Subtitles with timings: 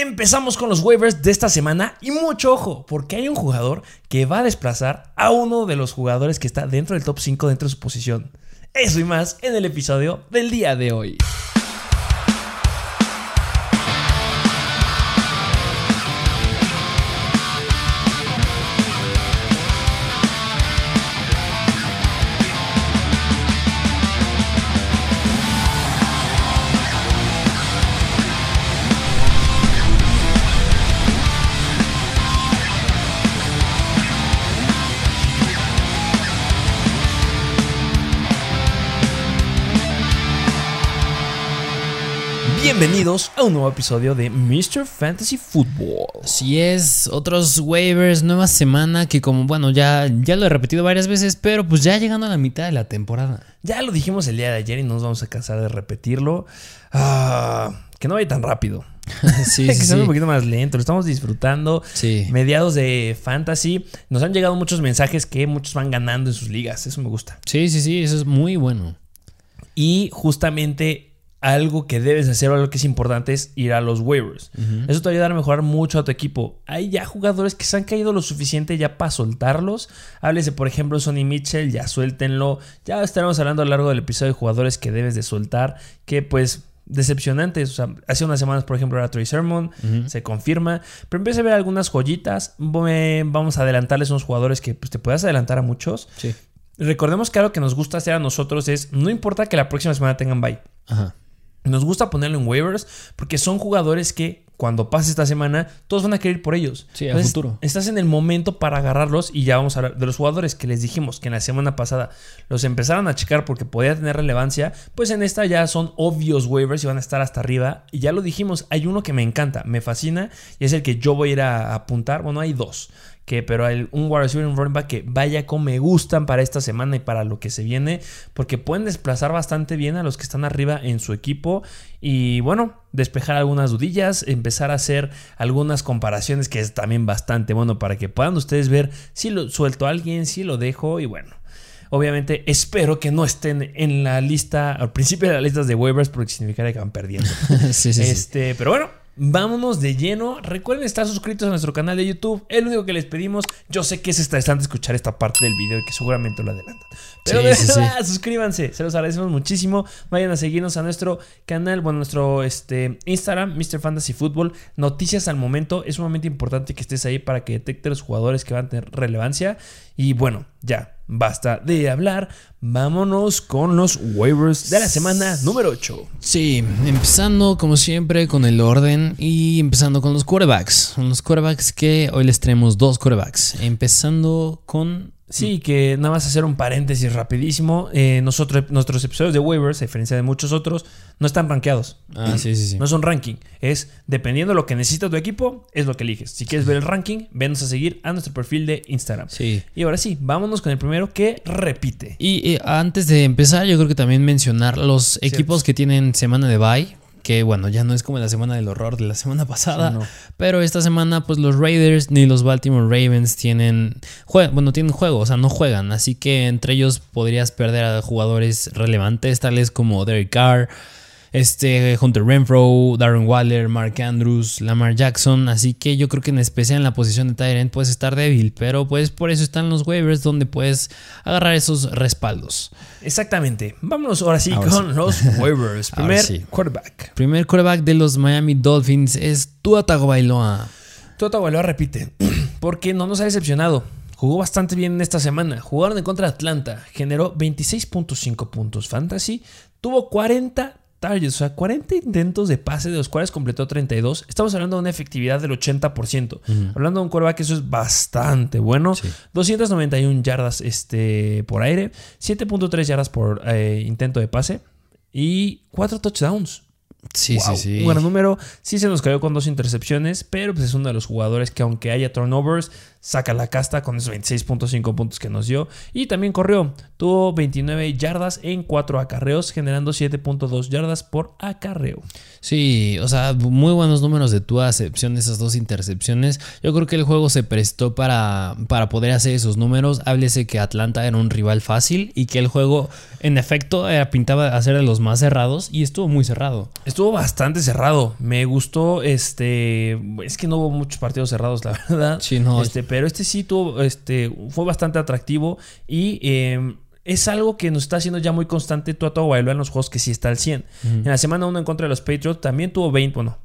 [0.00, 4.26] Empezamos con los waivers de esta semana y mucho ojo, porque hay un jugador que
[4.26, 7.66] va a desplazar a uno de los jugadores que está dentro del top 5 dentro
[7.66, 8.30] de su posición.
[8.74, 11.18] Eso y más en el episodio del día de hoy.
[42.78, 44.86] Bienvenidos a un nuevo episodio de Mr.
[44.86, 46.06] Fantasy Football.
[46.22, 51.08] Si es, otros waivers, nueva semana que como, bueno, ya, ya lo he repetido varias
[51.08, 53.42] veces, pero pues ya llegando a la mitad de la temporada.
[53.64, 56.46] Ya lo dijimos el día de ayer y no nos vamos a cansar de repetirlo.
[56.92, 58.84] Ah, que no vaya tan rápido.
[59.44, 60.02] sí, que sí, sea sí.
[60.02, 61.82] un poquito más lento, lo estamos disfrutando.
[61.94, 62.28] Sí.
[62.30, 66.86] Mediados de fantasy, nos han llegado muchos mensajes que muchos van ganando en sus ligas,
[66.86, 67.40] eso me gusta.
[67.44, 68.94] Sí, sí, sí, eso es muy bueno.
[69.74, 71.07] Y justamente
[71.40, 74.50] algo que debes hacer o algo que es importante es ir a los waivers.
[74.88, 76.60] Eso te va a ayudar a mejorar mucho a tu equipo.
[76.66, 79.88] Hay ya jugadores que se han caído lo suficiente ya para soltarlos.
[80.20, 82.58] Háblese, por ejemplo, Sonny Mitchell, ya suéltenlo.
[82.84, 86.22] Ya estaremos hablando a lo largo del episodio de jugadores que debes de soltar, que
[86.22, 87.70] pues decepcionantes.
[87.70, 89.70] O sea, hace unas semanas, por ejemplo, era Troy Sermon,
[90.06, 90.80] se confirma.
[91.08, 92.56] Pero empieza a ver algunas joyitas.
[92.58, 96.08] Vamos a adelantarles unos jugadores que pues, te puedas adelantar a muchos.
[96.16, 96.34] Sí.
[96.78, 99.94] Recordemos que algo que nos gusta hacer a nosotros es, no importa que la próxima
[99.94, 100.60] semana tengan bye.
[100.86, 101.14] Ajá.
[101.64, 106.14] Nos gusta ponerlo en waivers porque son jugadores que cuando pase esta semana todos van
[106.14, 106.88] a querer ir por ellos.
[106.92, 107.58] Sí, a futuro.
[107.60, 110.66] Estás en el momento para agarrarlos y ya vamos a hablar de los jugadores que
[110.66, 112.10] les dijimos que en la semana pasada
[112.48, 114.72] los empezaron a checar porque podía tener relevancia.
[114.96, 117.84] Pues en esta ya son obvios waivers y van a estar hasta arriba.
[117.92, 120.98] Y ya lo dijimos, hay uno que me encanta, me fascina y es el que
[120.98, 122.22] yo voy a ir a apuntar.
[122.22, 122.90] Bueno, hay dos
[123.28, 126.26] que pero hay un wide receiver y un running back que vaya como me gustan
[126.26, 128.00] para esta semana y para lo que se viene,
[128.32, 131.62] porque pueden desplazar bastante bien a los que están arriba en su equipo
[132.00, 137.78] y bueno, despejar algunas dudillas, empezar a hacer algunas comparaciones que es también bastante bueno
[137.78, 141.36] para que puedan ustedes ver si lo suelto a alguien, si lo dejo y bueno.
[141.90, 146.08] Obviamente espero que no estén en la lista, al principio de las listas de waivers,
[146.08, 147.28] porque significaría que van perdiendo.
[147.72, 148.02] sí, sí, sí.
[148.02, 150.40] Este, pero bueno, vámonos de lleno.
[150.40, 152.44] Recuerden estar suscritos a nuestro canal de YouTube.
[152.48, 155.78] El único que les pedimos, yo sé que es estresante escuchar esta parte del video
[155.78, 156.88] y que seguramente lo adelantan.
[157.24, 159.84] Pero Sí, de sí, suscríbanse, se los agradecemos muchísimo.
[160.10, 163.80] Vayan a seguirnos a nuestro canal, bueno, nuestro este, Instagram, Mr.
[163.80, 164.52] Fantasy Football.
[164.76, 168.54] Noticias al momento, es sumamente importante que estés ahí para que detecte los jugadores que
[168.54, 169.58] van a tener relevancia.
[169.96, 172.28] Y bueno, ya, basta de hablar.
[172.60, 176.06] Vámonos con los waivers de la semana número 8.
[176.20, 180.92] Sí, empezando como siempre con el orden y empezando con los quarterbacks.
[180.94, 183.60] Con los quarterbacks que hoy les traemos dos quarterbacks.
[183.60, 185.12] Empezando con...
[185.30, 187.90] Sí, que nada más hacer un paréntesis rapidísimo.
[187.92, 190.86] Eh, nosotros, nuestros episodios de waivers, a diferencia de muchos otros,
[191.18, 191.98] no están rankeados.
[192.14, 192.78] Ah, sí, sí, sí.
[192.78, 193.36] No son ranking.
[193.60, 196.30] Es dependiendo de lo que necesita tu equipo, es lo que eliges.
[196.30, 199.28] Si quieres ver el ranking, venos a seguir a nuestro perfil de Instagram.
[199.28, 199.62] Sí.
[199.74, 202.16] Y ahora sí, vámonos con el primero que repite.
[202.18, 206.48] Y eh, antes de empezar, yo creo que también mencionar los equipos que tienen semana
[206.48, 206.97] de bye.
[207.28, 209.90] Que bueno, ya no es como la semana del horror de la semana pasada.
[209.90, 210.06] Sí, no.
[210.38, 213.96] Pero esta semana, pues los Raiders ni los Baltimore Ravens tienen.
[214.32, 215.92] bueno, tienen juego, o sea, no juegan.
[215.92, 220.70] Así que entre ellos podrías perder a jugadores relevantes, tales como Derek Carr.
[221.32, 225.48] Este Hunter Renfro, Darren Waller, Mark Andrews, Lamar Jackson.
[225.48, 228.52] Así que yo creo que en especial en la posición de Tyrant puedes estar débil.
[228.56, 230.90] Pero pues por eso están los waivers donde puedes
[231.24, 232.70] agarrar esos respaldos.
[233.02, 233.76] Exactamente.
[233.80, 234.94] Vámonos ahora sí Ahora con sí.
[234.94, 235.90] los waivers.
[235.90, 236.44] Primer sí.
[236.50, 237.14] quarterback.
[237.14, 240.68] Primer quarterback de los Miami Dolphins es Tua Tagovailoa.
[241.18, 242.12] Toto Bailoa repite,
[242.60, 243.82] porque no nos ha decepcionado.
[244.14, 245.60] Jugó bastante bien en esta semana.
[245.60, 246.84] Jugaron en contra de Atlanta.
[246.92, 249.42] Generó 26.5 puntos fantasy.
[249.80, 254.24] Tuvo 40 targets, o sea, 40 intentos de pase, de los cuales completó 32.
[254.28, 256.40] Estamos hablando de una efectividad del 80%.
[256.74, 258.94] Hablando de un quarterback, eso es bastante bueno.
[258.94, 259.08] Sí.
[259.32, 264.60] 291 yardas este, por aire, 7.3 yardas por eh, intento de pase
[265.12, 266.62] y 4 touchdowns.
[267.14, 267.78] Sí, Wow, sí, sí.
[267.78, 268.38] Un buen número.
[268.60, 271.62] Sí se nos cayó con dos intercepciones, pero pues es uno de los jugadores que
[271.62, 272.72] aunque haya turnovers,
[273.08, 275.66] saca la casta con esos 26.5 puntos que nos dio.
[275.94, 276.74] Y también corrió.
[276.98, 282.02] Tuvo 29 yardas en 4 acarreos, generando 7.2 yardas por acarreo.
[282.40, 286.38] Sí, o sea, muy buenos números de tu acepción de esas dos intercepciones.
[286.62, 290.02] Yo creo que el juego se prestó para, para poder hacer esos números.
[290.04, 292.90] Háblese que Atlanta era un rival fácil y que el juego,
[293.20, 296.68] en efecto, eh, pintaba a ser de los más cerrados y estuvo muy cerrado.
[296.84, 298.16] Estuvo bastante cerrado.
[298.18, 302.18] Me gustó, este, es que no hubo muchos partidos cerrados, la verdad.
[302.20, 302.60] Sí, no.
[302.60, 306.74] Este, pero este sí tuvo, este, fue bastante atractivo y eh,
[307.08, 309.98] es algo que nos está haciendo ya muy constante Tua Tagovailoa en los juegos que
[309.98, 310.64] sí está al 100.
[310.84, 313.38] En la semana 1 en contra de los Patriots también tuvo 20, bueno,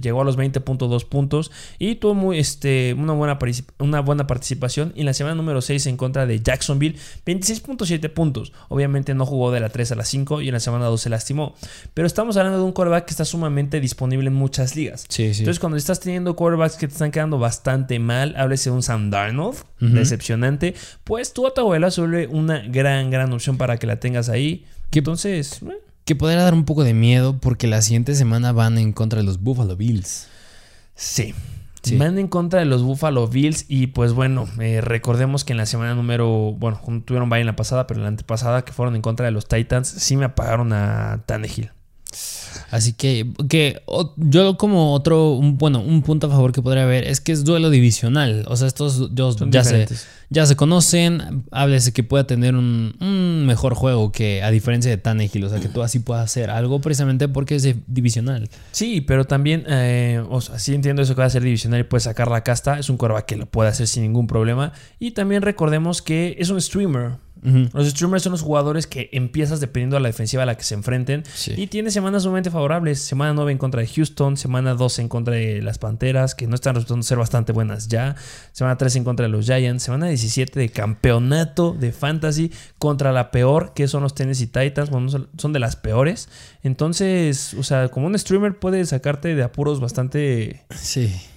[0.00, 1.50] llegó a los 20.2 puntos
[1.80, 3.36] y tuvo muy, este, una, buena
[3.80, 4.92] una buena participación.
[4.94, 8.52] Y en la semana número 6 en contra de Jacksonville, 26.7 puntos.
[8.68, 11.10] Obviamente no jugó de la 3 a la 5 y en la semana 2 se
[11.10, 11.56] lastimó.
[11.94, 15.06] Pero estamos hablando de un quarterback que está sumamente disponible en muchas ligas.
[15.08, 15.40] Sí, sí.
[15.40, 19.10] Entonces cuando estás teniendo quarterbacks que te están quedando bastante mal, háblese de un Sam
[19.10, 24.64] Darnold, decepcionante, pues Tua Tagovailoa vuelve una gran gran opción para que la tengas ahí.
[24.90, 25.62] Que entonces.
[25.62, 25.72] Eh.
[26.04, 29.24] Que podría dar un poco de miedo porque la siguiente semana van en contra de
[29.24, 30.26] los Buffalo Bills.
[30.94, 31.34] Sí.
[31.92, 35.66] Van en contra de los Buffalo Bills y pues bueno, eh, recordemos que en la
[35.66, 39.02] semana número, bueno, tuvieron bye en la pasada, pero en la antepasada que fueron en
[39.02, 41.70] contra de los Titans, sí me apagaron a Tannehill.
[42.70, 43.82] Así que, que
[44.16, 47.44] yo como otro, un, bueno, un punto a favor que podría haber es que es
[47.44, 48.44] duelo divisional.
[48.48, 49.86] O sea, estos dos ya se,
[50.30, 51.44] ya se conocen.
[51.50, 55.44] Háblese que pueda tener un, mejor juego que a diferencia de Tannehill.
[55.44, 58.48] O sea, que tú así puedas hacer algo precisamente porque es divisional.
[58.72, 61.84] Sí, pero también, eh, o sea, sí entiendo eso que va a ser divisional y
[61.84, 62.78] puede sacar la casta.
[62.78, 64.72] Es un coreback que lo puede hacer sin ningún problema.
[64.98, 67.16] Y también recordemos que es un streamer.
[67.72, 70.74] Los streamers son los jugadores que empiezas dependiendo de la defensiva a la que se
[70.74, 71.22] enfrenten.
[71.56, 73.00] Y tiene semanas sumamente favorables.
[73.00, 76.54] Semana 9 en contra de Houston, semana 12 en contra de las Panteras, que no
[76.54, 78.16] están resultando ser bastante buenas ya.
[78.52, 79.82] Semana 3 en contra de los Giants.
[79.82, 84.90] Semana 17 de campeonato de fantasy contra la peor, que son los Tennessee Titans.
[84.90, 86.28] Bueno, son de las peores.
[86.62, 90.64] Entonces, o sea, como un streamer puede sacarte de apuros bastante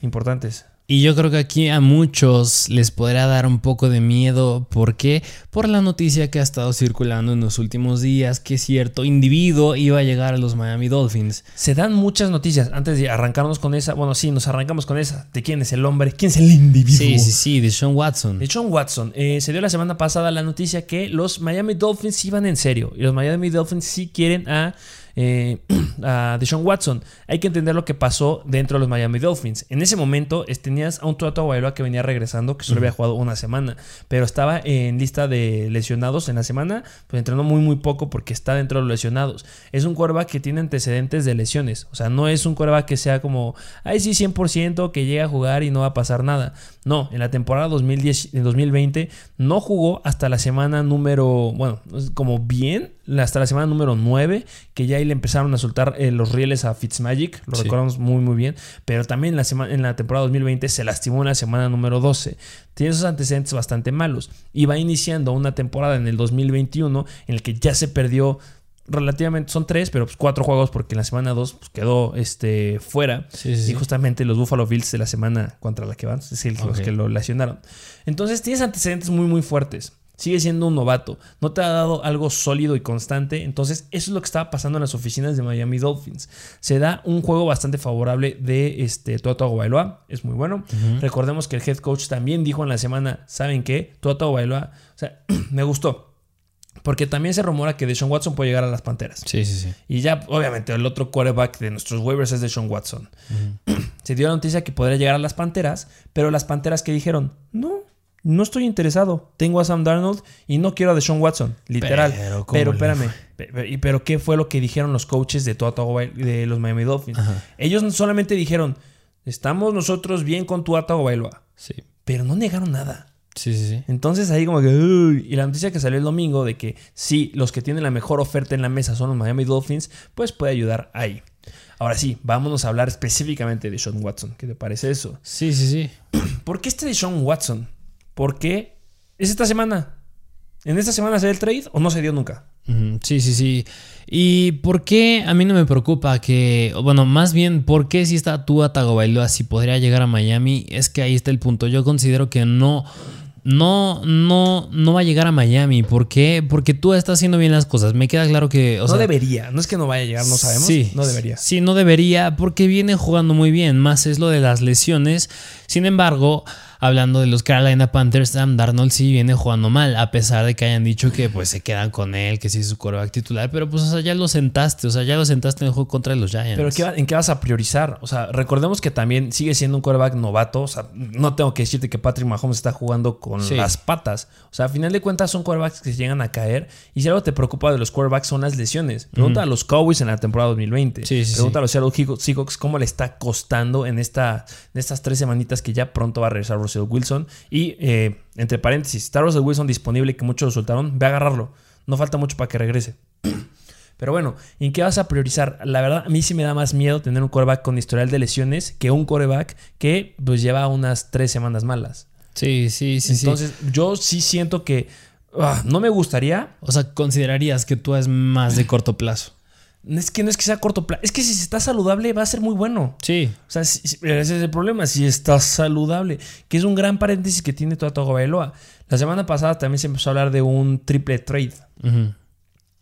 [0.01, 0.65] importantes.
[0.91, 4.67] Y yo creo que aquí a muchos les podrá dar un poco de miedo.
[4.69, 5.23] ¿Por qué?
[5.49, 9.99] Por la noticia que ha estado circulando en los últimos días que cierto individuo iba
[9.99, 11.45] a llegar a los Miami Dolphins.
[11.55, 12.71] Se dan muchas noticias.
[12.73, 15.29] Antes de arrancarnos con esa, bueno, sí, nos arrancamos con esa.
[15.31, 16.11] ¿De quién es el hombre?
[16.11, 16.97] ¿Quién es el individuo?
[16.97, 18.39] Sí, sí, sí, de Sean Watson.
[18.39, 19.13] De Sean Watson.
[19.15, 22.91] Eh, se dio la semana pasada la noticia que los Miami Dolphins iban en serio.
[22.97, 24.75] Y los Miami Dolphins sí quieren a
[25.15, 25.59] eh,
[26.03, 27.03] a Deshaun Watson.
[27.27, 29.65] Hay que entender lo que pasó dentro de los Miami Dolphins.
[29.69, 33.15] En ese momento tenías a un Tua Tagovailoa que venía regresando, que solo había jugado
[33.15, 33.77] una semana,
[34.07, 38.33] pero estaba en lista de lesionados en la semana, pues entrenó muy muy poco porque
[38.33, 39.45] está dentro de los lesionados.
[39.71, 42.97] Es un quarterback que tiene antecedentes de lesiones, o sea, no es un quarterback que
[42.97, 46.53] sea como, ay sí, 100% que llega a jugar y no va a pasar nada.
[46.83, 51.79] No, en la temporada 2010, 2020 no jugó hasta la semana número, bueno,
[52.13, 56.11] como bien, hasta la semana número 9, que ya ahí le empezaron a soltar eh,
[56.11, 58.55] los rieles a Fitzmagic, lo recordamos muy muy bien,
[58.85, 61.99] pero también en la, semana, en la temporada 2020 se lastimó en la semana número
[61.99, 62.37] 12.
[62.73, 67.41] Tiene esos antecedentes bastante malos y va iniciando una temporada en el 2021 en el
[67.41, 68.39] que ya se perdió
[68.87, 72.79] relativamente son tres, pero pues cuatro juegos porque en la semana dos pues, quedó este,
[72.79, 73.27] fuera.
[73.43, 76.79] y justamente los Buffalo Bills de la semana contra la que van, es el, los
[76.79, 77.59] que lo lesionaron.
[78.05, 79.93] Entonces tienes antecedentes muy, muy fuertes.
[80.21, 81.17] Sigue siendo un novato.
[81.39, 83.43] No te ha dado algo sólido y constante.
[83.43, 86.29] Entonces, eso es lo que estaba pasando en las oficinas de Miami Dolphins.
[86.59, 90.05] Se da un juego bastante favorable de este Toto Bailoa.
[90.09, 90.63] Es muy bueno.
[90.99, 93.95] Recordemos que el head coach también dijo en la semana: ¿Saben qué?
[93.99, 94.73] Toto Bailoa.
[94.93, 96.13] O sea, me gustó.
[96.83, 99.23] Porque también se rumora que Deshaun Watson puede llegar a las Panteras.
[99.25, 99.73] Sí, sí, sí.
[99.87, 103.09] Y ya, obviamente, el otro quarterback de nuestros waivers es Deshaun Watson.
[104.03, 107.33] Se dio la noticia que podría llegar a las Panteras, pero las Panteras que dijeron,
[107.51, 107.81] no,
[108.23, 109.31] no estoy interesado.
[109.37, 112.13] Tengo a Sam Darnold y no quiero a Deshaun Watson, literal.
[112.15, 113.09] Pero, pero espérame.
[113.81, 117.19] Pero, ¿qué fue lo que dijeron los coaches de, de los Miami Dolphins?
[117.57, 118.77] Ellos solamente dijeron,
[119.25, 121.43] estamos nosotros bien con tu Bailoa.
[121.55, 121.73] Sí.
[122.05, 123.07] Pero no negaron nada.
[123.35, 123.83] Sí, sí, sí.
[123.87, 124.69] Entonces ahí como que...
[124.69, 128.19] y la noticia que salió el domingo de que sí, los que tienen la mejor
[128.19, 131.23] oferta en la mesa son los Miami Dolphins, pues puede ayudar ahí.
[131.79, 134.35] Ahora sí, vámonos a hablar específicamente de Sean Watson.
[134.37, 135.17] ¿Qué te parece eso?
[135.23, 135.89] Sí, sí, sí.
[136.43, 137.67] ¿Por qué este de Sean Watson?
[138.21, 138.77] ¿Por qué
[139.17, 139.95] es esta semana.
[140.63, 142.45] ¿En esta semana se dio el trade o no se dio nunca?
[143.01, 143.65] Sí, sí, sí.
[144.05, 148.15] ¿Y por qué a mí no me preocupa que, bueno, más bien, ¿por qué si
[148.15, 150.67] está Tua Tagovailoa si podría llegar a Miami?
[150.69, 151.65] Es que ahí está el punto.
[151.65, 152.85] Yo considero que no,
[153.43, 155.81] no, no, no va a llegar a Miami.
[155.81, 156.45] ¿Por qué?
[156.47, 157.95] Porque tú estás haciendo bien las cosas.
[157.95, 158.77] Me queda claro que.
[158.87, 159.49] no debería.
[159.49, 160.67] No es que no vaya a llegar, no sabemos.
[160.67, 161.37] Sí, no debería.
[161.37, 163.79] Sí, no debería porque viene jugando muy bien.
[163.79, 165.31] Más es lo de las lesiones.
[165.65, 166.43] Sin embargo,
[166.81, 170.65] hablando de los Carolina Panthers, Sam Darnold sí viene jugando mal, a pesar de que
[170.65, 173.69] hayan dicho que pues se quedan con él, que sí es su coreback titular, pero
[173.69, 176.15] pues o sea, ya lo sentaste, o sea, ya lo sentaste en el juego contra
[176.15, 176.57] los Giants.
[176.57, 177.97] Pero ¿qué va- ¿en qué vas a priorizar?
[178.01, 180.61] O sea, recordemos que también sigue siendo un quarterback novato.
[180.63, 183.55] O sea, no tengo que decirte que Patrick Mahomes está jugando con Sí.
[183.55, 184.27] las patas.
[184.45, 186.67] O sea, a final de cuentas son quarterbacks que llegan a caer.
[186.95, 189.07] Y si algo te preocupa de los quarterbacks son las lesiones.
[189.11, 191.05] Pregunta a los Cowboys en la temporada 2020.
[191.05, 195.01] Sí, sí, Pregunta a los Seattle Seahawks cómo le está costando en, esta, en estas
[195.03, 197.27] tres semanitas que ya pronto va a regresar Russell Wilson.
[197.49, 200.97] Y eh, entre paréntesis, está Russell Wilson disponible que muchos lo soltaron.
[200.97, 201.53] Ve a agarrarlo.
[201.87, 202.95] No falta mucho para que regrese.
[203.97, 205.59] Pero bueno, ¿en qué vas a priorizar?
[205.63, 208.17] La verdad, a mí sí me da más miedo tener un coreback con historial de
[208.17, 212.07] lesiones que un coreback que pues lleva unas tres semanas malas.
[212.33, 213.25] Sí, sí, sí, sí.
[213.25, 214.87] Entonces, yo sí siento que
[215.39, 216.55] ah, no me gustaría.
[216.61, 219.33] O sea, considerarías que tú es más de corto plazo.
[219.87, 221.01] Es que no es que sea corto plazo.
[221.03, 222.95] Es que si está saludable va a ser muy bueno.
[223.01, 223.31] Sí.
[223.47, 224.85] O sea, si- ese es el problema.
[224.85, 228.53] Si está saludable, que es un gran paréntesis que tiene toda Bailoa.
[228.89, 231.53] La semana pasada también se empezó a hablar de un triple trade.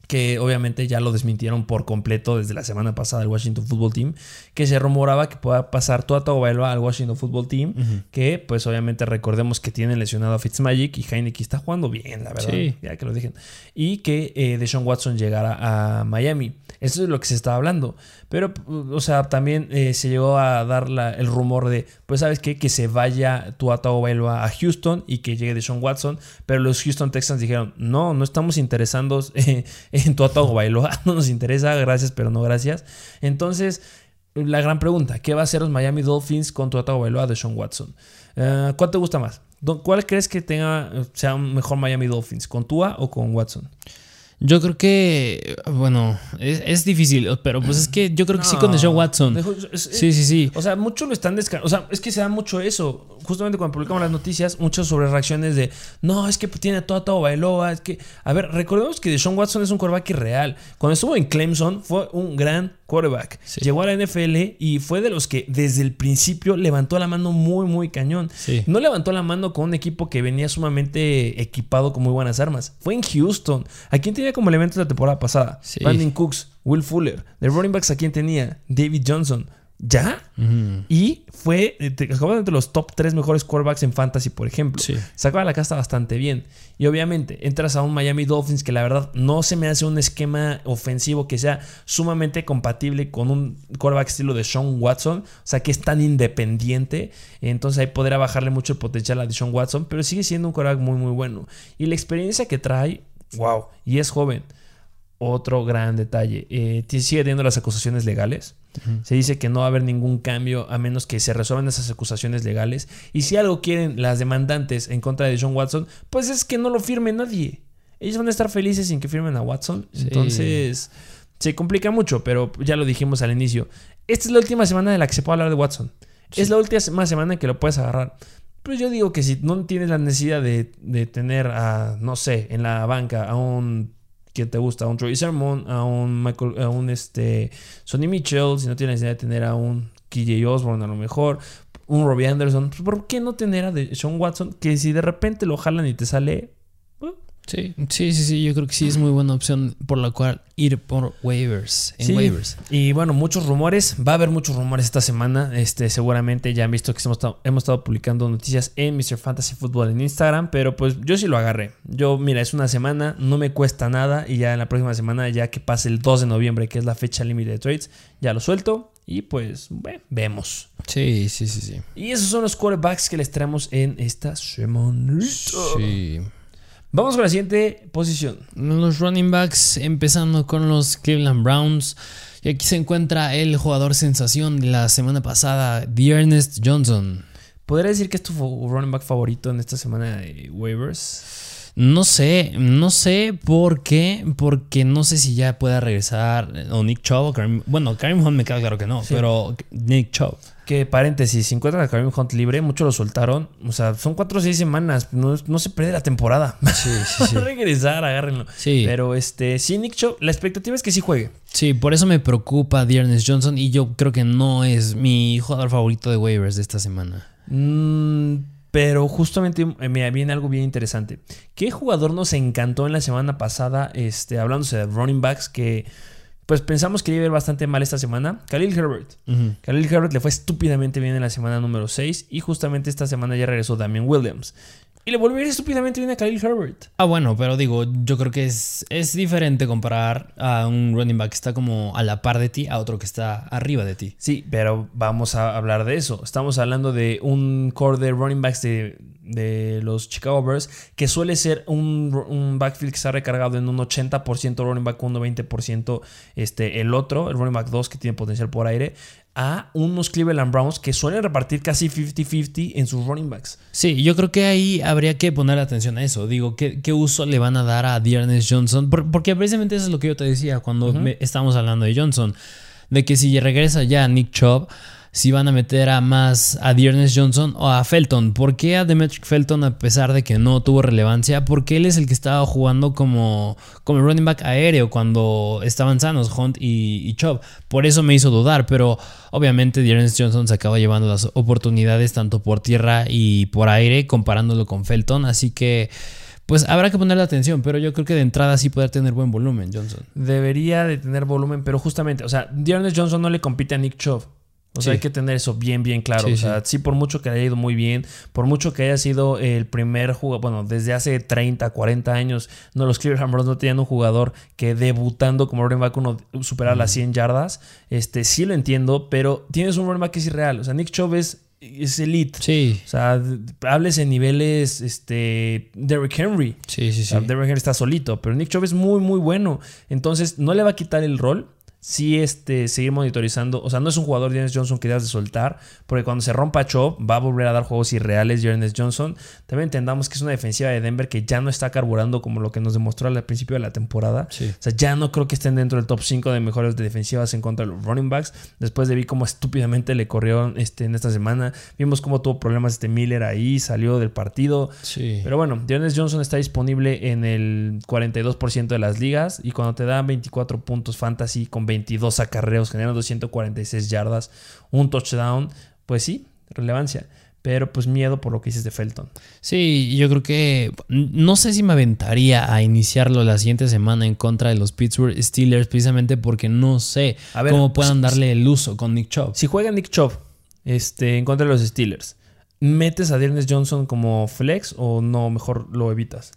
[0.07, 4.13] Que obviamente ya lo desmintieron por completo desde la semana pasada el Washington Football Team,
[4.55, 7.75] que se rumoraba que pueda pasar toda Tagovailoa al Washington Football Team,
[8.09, 12.33] que pues obviamente recordemos que tienen lesionado a Fitzmagic y Heineken está jugando bien, la
[12.33, 12.73] verdad, Sí.
[12.81, 13.35] ya que lo dejen,
[13.75, 16.53] y que eh, Deshaun Watson llegara a Miami.
[16.81, 17.95] Eso es lo que se estaba hablando.
[18.29, 22.57] Pero, o sea, también eh, se llegó a dar el rumor de, pues, ¿sabes qué?
[22.57, 26.19] Que se vaya Tua Tagovailoa a Houston y que llegue Deshaun Watson.
[26.45, 29.33] Pero los Houston Texans dijeron, no, no estamos interesados
[29.91, 30.89] en Tua Tagovailoa.
[31.05, 32.83] No nos interesa, gracias, pero no gracias.
[33.21, 33.81] Entonces,
[34.35, 37.57] la gran pregunta, ¿qué va a hacer los Miami Dolphins con Tua Tagovailoa a Deshaun
[37.57, 37.95] Watson?
[38.35, 39.41] Eh, ¿Cuál te gusta más?
[39.83, 42.47] ¿Cuál crees que tenga, sea un mejor Miami Dolphins?
[42.47, 43.69] ¿Con Tua o con Watson?
[44.41, 48.55] Yo creo que, bueno, es, es difícil, pero pues es que yo creo que sí
[48.55, 49.37] con Deshaun Watson.
[49.73, 50.51] Sí, sí, sí.
[50.55, 51.65] O sea, mucho lo están descartando.
[51.65, 53.17] O sea, es que se da mucho eso.
[53.23, 57.19] Justamente cuando publicamos las noticias, muchas sobre reacciones de no, es que tiene toda todo
[57.19, 57.73] Bailoa.
[57.73, 60.55] Es que, a ver, recordemos que Deshaun Watson es un quarterback irreal.
[60.77, 63.39] Cuando estuvo en Clemson, fue un gran quarterback.
[63.45, 63.61] Sí.
[63.61, 67.31] Llegó a la NFL y fue de los que desde el principio levantó la mano
[67.31, 68.29] muy, muy cañón.
[68.35, 68.63] Sí.
[68.67, 72.75] No levantó la mano con un equipo que venía sumamente equipado con muy buenas armas.
[72.81, 73.65] Fue en Houston.
[73.89, 75.59] ¿A quién tenía como elementos la temporada pasada?
[75.61, 75.79] Sí.
[75.81, 77.23] Brandon Cooks, Will Fuller.
[77.39, 78.59] De running backs, ¿a quién tenía?
[78.67, 79.49] David Johnson.
[79.81, 80.21] ¿Ya?
[80.89, 84.83] Y fue, eh, acabó entre los top 3 mejores quarterbacks en fantasy, por ejemplo.
[84.83, 84.95] Sí.
[85.15, 86.45] Sacaba la casta bastante bien.
[86.77, 89.97] Y obviamente entras a un Miami Dolphins que la verdad no se me hace un
[89.97, 95.19] esquema ofensivo que sea sumamente compatible con un quarterback estilo de Sean Watson.
[95.19, 97.11] O sea, que es tan independiente.
[97.39, 99.85] Entonces ahí podrá bajarle mucho el potencial a Deshaun Watson.
[99.85, 101.47] Pero sigue siendo un quarterback muy, muy bueno.
[101.77, 103.01] Y la experiencia que trae,
[103.37, 103.67] wow.
[103.85, 104.43] Y es joven.
[105.21, 106.47] Otro gran detalle.
[106.49, 108.55] Eh, sigue teniendo las acusaciones legales.
[109.03, 111.89] Se dice que no va a haber ningún cambio a menos que se resuelvan esas
[111.89, 112.87] acusaciones legales.
[113.11, 116.69] Y si algo quieren las demandantes en contra de John Watson, pues es que no
[116.69, 117.61] lo firme nadie.
[117.99, 119.89] Ellos van a estar felices sin que firmen a Watson.
[119.91, 120.03] Sí.
[120.03, 120.89] Entonces,
[121.37, 123.67] se complica mucho, pero ya lo dijimos al inicio.
[124.07, 125.91] Esta es la última semana de la que se puede hablar de Watson.
[126.31, 126.41] Sí.
[126.41, 128.15] Es la última semana en que lo puedes agarrar.
[128.63, 132.47] Pues yo digo que si no tienes la necesidad de, de tener a, no sé,
[132.51, 133.98] en la banca a un
[134.33, 137.51] que te gusta, a un Troy Sermon, a un Michael, a un este
[137.83, 141.39] Sonny Mitchell, si no tienes necesidad de tener a un KJ Osborne a lo mejor,
[141.87, 144.53] un Robbie Anderson, pues, ¿por qué no tener a Sean Watson?
[144.59, 146.53] Que si de repente lo jalan y te sale,
[147.49, 150.41] Sí, sí, sí, sí, yo creo que sí es muy buena opción por la cual
[150.55, 152.13] ir por waivers, en Sí.
[152.13, 152.57] waivers.
[152.69, 153.95] Y bueno, muchos rumores.
[154.07, 155.51] Va a haber muchos rumores esta semana.
[155.59, 159.17] Este, seguramente ya han visto que hemos estado, hemos estado publicando noticias en Mr.
[159.17, 160.51] Fantasy Football en Instagram.
[160.51, 161.71] Pero pues yo sí lo agarré.
[161.85, 164.25] Yo, mira, es una semana, no me cuesta nada.
[164.27, 166.85] Y ya en la próxima semana, ya que pase el 2 de noviembre, que es
[166.85, 167.89] la fecha límite de trades,
[168.21, 168.91] ya lo suelto.
[169.07, 170.69] Y pues, bueno, vemos.
[170.85, 171.81] Sí, sí, sí, sí.
[171.95, 175.19] Y esos son los quarterbacks que les traemos en esta semana.
[175.25, 176.19] Sí.
[176.91, 178.39] Vamos con la siguiente posición.
[178.55, 181.95] Los running backs, empezando con los Cleveland Browns.
[182.41, 187.25] Y aquí se encuentra el jugador sensación de la semana pasada, Ernest Johnson.
[187.65, 191.71] ¿Podría decir que es tu running back favorito en esta semana de waivers?
[191.75, 197.03] No sé, no sé por qué, porque no sé si ya pueda regresar o Nick
[197.03, 199.13] Chubb o Kareem- Bueno, Kareem Hunt me queda claro que no, Sí.
[199.13, 200.37] pero Nick Chubb.
[200.69, 203.49] Que paréntesis, si encuentran a Kareem Hunt libre, muchos lo soltaron.
[203.65, 205.11] O sea, son cuatro o seis semanas.
[205.11, 206.59] No, no se pierde la temporada.
[206.75, 207.37] Sí, sí, sí.
[207.37, 208.45] Regresar, agárrenlo.
[208.55, 208.83] Sí.
[208.85, 211.31] Pero este, sí, Nick la expectativa es que sí juegue.
[211.45, 215.71] Sí, por eso me preocupa Ernest Johnson y yo creo que no es mi jugador
[215.71, 217.27] favorito de waivers de esta semana.
[217.47, 218.35] Mm,
[218.69, 221.17] pero justamente eh, me viene algo bien interesante.
[221.55, 225.87] ¿Qué jugador nos encantó en la semana pasada, este, hablándose de running backs, que,
[226.49, 228.39] pues pensamos que iba a ir bastante mal esta semana.
[228.49, 229.13] Khalil Herbert.
[229.61, 233.35] Khalil Herbert le fue estúpidamente bien en la semana número 6 y justamente esta semana
[233.35, 234.55] ya regresó Damian Williams.
[235.05, 236.85] Y le volvió a ir estúpidamente bien a Khalil Herbert.
[236.97, 241.29] Ah, bueno, pero digo, yo creo que es, es diferente comparar a un running back
[241.29, 244.15] que está como a la par de ti a otro que está arriba de ti.
[244.17, 246.19] Sí, pero vamos a hablar de eso.
[246.23, 248.97] Estamos hablando de un core de running backs de,
[249.29, 253.77] de los Chicago Bears que suele ser un, un backfield que está recargado en un
[253.77, 256.01] 80% running back, un 20%
[256.35, 258.95] este, el otro, el running back 2 que tiene potencial por aire
[259.35, 263.59] a unos Cleveland Browns que suelen repartir casi 50-50 en sus running backs.
[263.71, 266.27] Sí, yo creo que ahí habría que poner atención a eso.
[266.27, 268.89] Digo, ¿qué, qué uso le van a dar a Dearness Johnson?
[268.89, 272.35] porque precisamente eso es lo que yo te decía cuando estábamos hablando de Johnson.
[272.89, 274.67] De que si regresa ya Nick Chubb
[275.11, 278.33] si van a meter a más a Dearness Johnson o a Felton.
[278.33, 281.45] ¿Por qué a Demetric Felton a pesar de que no tuvo relevancia?
[281.45, 286.31] Porque él es el que estaba jugando como, como running back aéreo cuando estaban sanos
[286.37, 287.41] Hunt y, y Chubb.
[287.67, 288.97] Por eso me hizo dudar, pero
[289.31, 294.65] obviamente Dearness Johnson se acaba llevando las oportunidades tanto por tierra y por aire comparándolo
[294.65, 295.25] con Felton.
[295.25, 295.89] Así que...
[296.45, 299.29] Pues habrá que ponerle atención, pero yo creo que de entrada sí puede tener buen
[299.29, 299.99] volumen, Johnson.
[300.15, 303.97] Debería de tener volumen, pero justamente, o sea, Dearness Johnson no le compite a Nick
[303.97, 304.23] Chubb.
[304.77, 306.27] O sea, hay que tener eso bien, bien claro.
[306.31, 306.77] o sea, sí.
[306.77, 310.41] por mucho que haya ido muy bien, por mucho que haya sido el primer jugador,
[310.41, 314.75] bueno, desde hace 30, 40 años, no, los Cleveland Browns no tenían un jugador que
[314.75, 317.61] debutando como running back uno superara las 100 yardas.
[317.89, 320.59] Este, sí lo entiendo, pero tienes un running back que es irreal.
[320.59, 321.41] O sea, Nick Chubb es,
[321.99, 322.39] elite.
[322.39, 322.79] Sí.
[322.85, 323.21] O sea,
[323.67, 326.55] hables en niveles, este, Derrick Henry.
[326.67, 327.15] Sí, sí, sí.
[327.15, 329.59] Derrick Henry está solito, pero Nick Chubb es muy, muy bueno.
[329.89, 331.49] Entonces, no le va a quitar el rol
[331.81, 333.61] sí este, seguir monitorizando.
[333.61, 336.33] O sea, no es un jugador de Johnson que debas de soltar, porque cuando se
[336.33, 339.15] rompa Chop va a volver a dar juegos irreales Jones Johnson.
[339.45, 342.51] También entendamos que es una defensiva de Denver que ya no está carburando como lo
[342.51, 344.27] que nos demostró al principio de la temporada.
[344.29, 347.41] O sea, ya no creo que estén dentro del top 5 de mejores defensivas en
[347.41, 348.33] contra de los running backs.
[348.59, 351.53] Después de vi cómo estúpidamente le corrió este, en esta semana.
[351.77, 354.69] Vimos cómo tuvo problemas este Miller ahí, salió del partido.
[354.81, 355.21] Sí.
[355.23, 359.85] Pero bueno, Jones Johnson está disponible en el 42% de las ligas y cuando te
[359.85, 364.31] dan 24 puntos fantasy con 22 acarreos, generando 246 yardas,
[364.71, 365.49] un touchdown,
[365.85, 367.07] pues sí, relevancia.
[367.41, 369.07] Pero pues miedo por lo que dices de Felton.
[369.39, 374.15] Sí, yo creo que no sé si me aventaría a iniciarlo la siguiente semana en
[374.15, 378.75] contra de los Pittsburgh Steelers, precisamente porque no sé cómo puedan pues, darle el uso
[378.75, 379.35] con Nick Chubb.
[379.35, 380.11] Si juega Nick Chubb
[380.65, 382.17] este, en contra de los Steelers,
[382.59, 386.31] ¿metes a Dearness Johnson como flex o no, mejor lo evitas?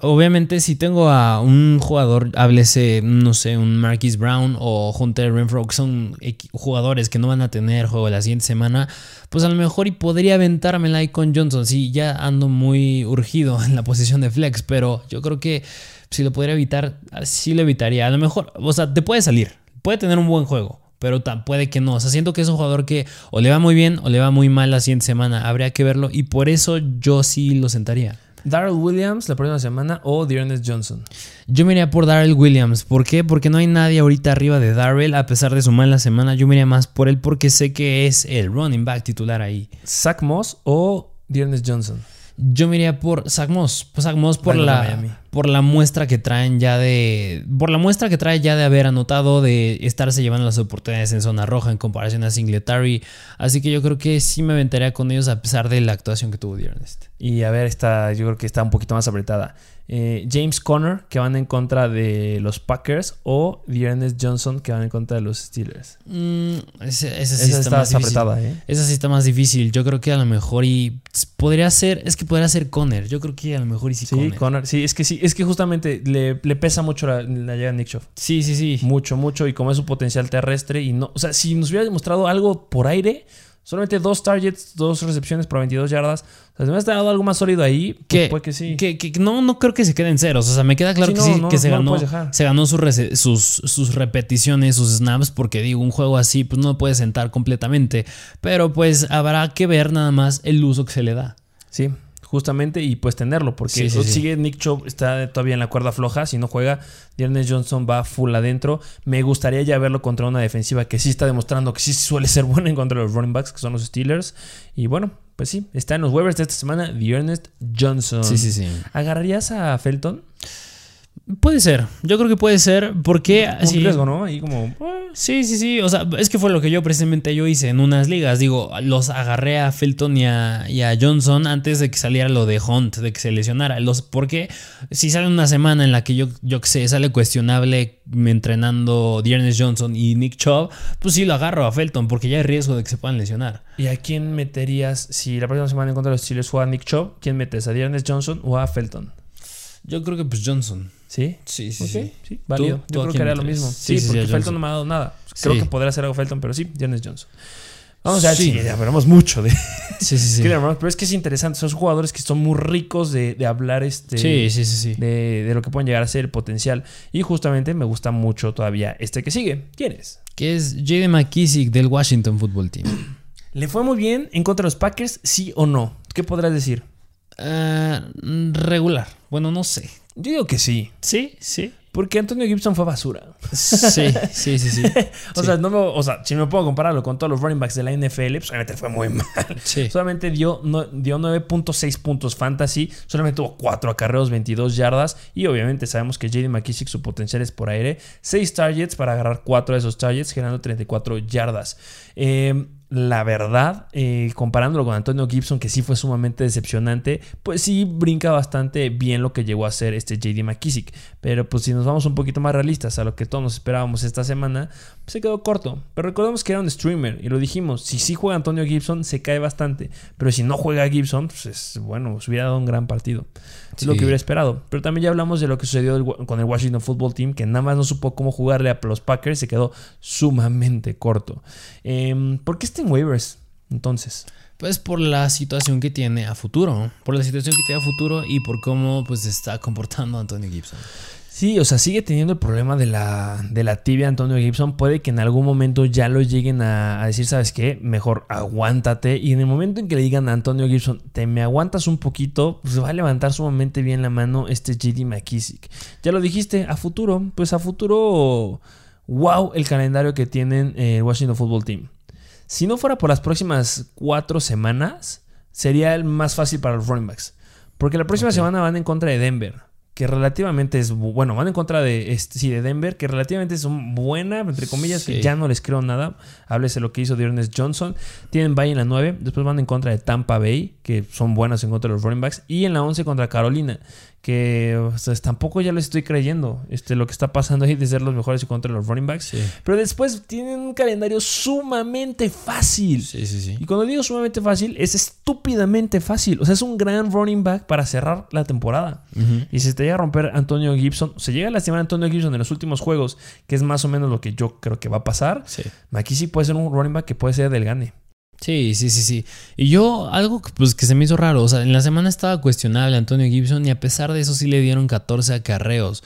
[0.00, 5.66] Obviamente si tengo a un jugador, háblese, no sé, un Marquis Brown o Hunter Renfro,
[5.66, 6.16] que son
[6.52, 8.88] jugadores que no van a tener juego la siguiente semana,
[9.28, 11.66] pues a lo mejor y podría aventármela ahí con Johnson.
[11.66, 15.62] Sí, ya ando muy urgido en la posición de flex, pero yo creo que
[16.10, 18.06] si lo pudiera evitar, sí lo evitaría.
[18.06, 19.52] A lo mejor, o sea, te puede salir,
[19.82, 21.94] puede tener un buen juego, pero puede que no.
[21.94, 24.20] O sea, siento que es un jugador que o le va muy bien o le
[24.20, 25.48] va muy mal la siguiente semana.
[25.48, 28.18] Habría que verlo y por eso yo sí lo sentaría.
[28.44, 31.02] Darrell Williams la próxima semana o Dearness Johnson.
[31.46, 32.84] Yo me iría por Darrell Williams.
[32.84, 33.24] ¿Por qué?
[33.24, 36.34] Porque no hay nadie ahorita arriba de Darrell a pesar de su mala semana.
[36.34, 39.68] Yo me iría más por él porque sé que es el running back titular ahí.
[39.86, 42.00] Zach Moss o Dearness Johnson.
[42.42, 43.86] Yo me iría por Zach Moss.
[43.92, 47.44] Pues Zach Moss por la, por la muestra que traen ya de.
[47.58, 51.20] Por la muestra que trae ya de haber anotado, de estarse llevando las oportunidades en
[51.20, 53.02] zona roja en comparación a Singletary.
[53.36, 56.30] Así que yo creo que sí me aventaría con ellos a pesar de la actuación
[56.30, 56.98] que tuvo Dearness.
[57.18, 59.54] Y a ver, está, yo creo que está un poquito más apretada.
[59.92, 64.84] Eh, James Conner, que van en contra de los Packers, o Dearness Johnson, que van
[64.84, 65.98] en contra de los Steelers.
[66.06, 68.54] Mm, esa, sí está, más apretada, ¿eh?
[68.68, 69.72] Esa sí está más difícil.
[69.72, 71.00] Yo creo que a lo mejor y
[71.36, 73.08] podría ser, es que podría ser Conner.
[73.08, 74.64] Yo creo que a lo mejor y sí, sí Conner.
[74.64, 78.06] Sí, es que sí, es que justamente le, pesa mucho la, llegada de Nick Schaff.
[78.14, 78.78] Sí, sí, sí.
[78.82, 79.48] Mucho, mucho.
[79.48, 82.70] Y como es su potencial terrestre y no, o sea, si nos hubiera demostrado algo
[82.70, 83.26] por aire,
[83.62, 86.24] Solamente dos targets, dos recepciones por 22 yardas.
[86.60, 88.76] O sea, si me has dado algo más sólido ahí, pues puede que sí.
[88.76, 90.46] Que, no, no creo que se queden ceros.
[90.46, 91.96] O sea, me queda claro que sí, que se ganó,
[92.32, 96.94] se ganó sus, sus, repeticiones, sus snaps, porque digo, un juego así, pues no puede
[96.94, 98.04] sentar completamente.
[98.42, 101.36] Pero pues habrá que ver nada más el uso que se le da.
[101.70, 101.88] Sí,
[102.30, 106.38] justamente y pues tenerlo porque sigue Nick Chubb está todavía en la cuerda floja si
[106.38, 106.78] no juega
[107.16, 111.26] Dearness Johnson va full adentro me gustaría ya verlo contra una defensiva que sí está
[111.26, 113.84] demostrando que sí suele ser buena en contra de los running backs que son los
[113.84, 114.36] Steelers
[114.76, 117.40] y bueno pues sí está en los waivers de esta semana Dearness
[117.74, 120.20] Johnson sí sí sí ¿agarrarías a Felton?
[121.40, 123.48] Puede ser, yo creo que puede ser, porque...
[123.60, 124.24] Un sí, riesgo, ¿no?
[124.24, 124.74] Ahí como...
[125.12, 125.80] Sí, sí, sí.
[125.80, 128.38] O sea, es que fue lo que yo precisamente yo hice en unas ligas.
[128.38, 132.46] Digo, los agarré a Felton y a, y a Johnson antes de que saliera lo
[132.46, 133.80] de Hunt, de que se lesionara.
[133.80, 134.48] Los, porque
[134.90, 139.56] si sale una semana en la que yo, yo que sé, sale cuestionable entrenando Dearness
[139.58, 142.82] Johnson y Nick Chubb, pues sí lo agarro a Felton, porque ya hay riesgo de
[142.82, 143.64] que se puedan lesionar.
[143.78, 146.84] ¿Y a quién meterías si la próxima semana en contra de los Steelers juega Nick
[146.84, 147.20] Chubb?
[147.20, 147.68] ¿Quién metes?
[147.68, 149.12] ¿A Dearness Johnson o a Felton?
[149.84, 150.90] Yo creo que pues Johnson.
[151.10, 151.36] ¿Sí?
[151.44, 152.12] Sí, sí, Ok, sí.
[152.28, 152.76] sí, válido.
[152.76, 153.68] ¿Tú- tú Yo creo que haría lo mismo.
[153.68, 155.16] Sí, porque Felton no me ha dado nada.
[155.40, 155.58] Creo Sí.
[155.60, 157.28] que podría hacer algo Felton, pero sí, Dearness Johnson.
[158.04, 158.52] Vamos a ver Sí.
[158.52, 159.50] si hablamos mucho de
[160.00, 160.42] Sí, sí, sí.
[160.44, 161.58] Pero es que es interesante.
[161.58, 164.94] Son jugadores que son muy ricos de, de hablar este, Sí, sí, sí, sí.
[165.00, 166.84] de, de lo que pueden llegar a ser el potencial.
[167.10, 169.66] Y justamente me gusta mucho todavía este que sigue.
[169.74, 170.20] ¿Quién es?
[170.36, 172.86] Que es Jaden McKissick del Washington Football Team.
[173.52, 175.98] ¿Le fue muy bien en contra de los Packers, sí o no?
[176.14, 176.84] ¿Qué podrás decir?
[177.38, 178.02] Ah,
[178.52, 179.08] regular.
[179.30, 179.88] Bueno, no sé.
[180.16, 180.90] Yo digo que sí.
[181.00, 181.72] Sí, sí.
[181.92, 183.20] Porque Antonio Gibson fue basura.
[183.52, 184.82] Sí, sí, sí, sí.
[185.34, 187.74] O, sea, no me- o sea, si me puedo compararlo con todos los running backs
[187.74, 189.26] de la NFL, pues obviamente fue muy mal.
[189.64, 189.90] Sí.
[189.90, 195.88] Solamente dio, no- dio 9.6 puntos fantasy, solamente tuvo 4 acarreos, 22 yardas y obviamente
[195.88, 197.98] sabemos que JD McKissick su potencial es por aire.
[198.20, 201.76] 6 targets para agarrar 4 de esos targets, generando 34 yardas.
[202.16, 207.84] Eh, la verdad, eh, comparándolo con Antonio Gibson, que sí fue sumamente decepcionante, pues sí
[207.84, 210.92] brinca bastante bien lo que llegó a ser este JD McKissick.
[211.20, 214.02] Pero pues si nos vamos un poquito más realistas a lo que todos nos esperábamos
[214.02, 214.70] esta semana,
[215.04, 215.84] pues se quedó corto.
[215.94, 219.22] Pero recordemos que era un streamer y lo dijimos, si sí juega Antonio Gibson se
[219.22, 219.90] cae bastante.
[220.18, 223.24] Pero si no juega Gibson, pues es, bueno, se hubiera dado un gran partido.
[223.76, 224.62] Es lo que hubiera esperado.
[224.68, 227.62] Pero también ya hablamos de lo que sucedió con el Washington Football Team, que nada
[227.62, 229.70] más no supo cómo jugarle a los Packers, se quedó
[230.00, 231.42] sumamente corto.
[232.08, 233.38] Em, ¿Por qué está en waivers?
[233.70, 236.90] Entonces, Pues por la situación que tiene a futuro.
[237.04, 240.50] Por la situación que tiene a futuro y por cómo pues se está comportando Antonio
[240.50, 240.78] Gibson.
[241.30, 244.76] Sí, o sea, sigue teniendo el problema de la, de la tibia Antonio Gibson.
[244.76, 247.78] Puede que en algún momento ya lo lleguen a, a decir, ¿sabes qué?
[247.80, 249.16] Mejor aguántate.
[249.16, 251.96] Y en el momento en que le digan a Antonio Gibson, te me aguantas un
[251.96, 255.70] poquito, pues va a levantar sumamente bien la mano este JD McKissick.
[256.02, 258.60] Ya lo dijiste, a futuro, pues a futuro,
[259.10, 261.88] wow, el calendario que tienen eh, el Washington Football Team.
[262.46, 267.06] Si no fuera por las próximas cuatro semanas, sería el más fácil para los running
[267.08, 267.34] backs.
[267.76, 269.54] Porque la próxima semana van en contra de Denver.
[269.94, 273.54] Que relativamente es bu- bueno, van en contra de este, sí, de Denver, que relativamente
[273.54, 276.16] es un buena, entre comillas, que ya no les creo nada.
[276.46, 277.96] Háblese lo que hizo Dearness Johnson.
[278.30, 281.64] Tienen Bay en la 9, después van en contra de Tampa Bay, que son buenas
[281.64, 283.80] en contra de los running backs, y en la 11 contra Carolina,
[284.22, 287.86] que o sea, tampoco ya les estoy creyendo este, lo que está pasando ahí de
[287.86, 289.24] ser los mejores contra los running backs.
[289.24, 289.42] Sí.
[289.64, 293.02] Pero después tienen un calendario sumamente fácil.
[293.02, 293.56] Sí, sí, sí.
[293.58, 296.40] Y cuando digo sumamente fácil, es estúpidamente fácil.
[296.40, 299.04] O sea, es un gran running back para cerrar la temporada.
[299.50, 302.38] Y si te llega a romper Antonio Gibson, se llega a lastimar Antonio Gibson en
[302.38, 305.04] los últimos juegos, que es más o menos lo que yo creo que va a
[305.04, 305.44] pasar.
[305.46, 305.62] Sí.
[305.90, 307.94] McKissick puede ser un running back que puede ser del gane.
[308.40, 309.24] Sí, sí, sí, sí.
[309.56, 312.08] Y yo, algo que, pues, que se me hizo raro, o sea, en la semana
[312.08, 316.02] estaba cuestionable Antonio Gibson y a pesar de eso sí le dieron 14 acarreos.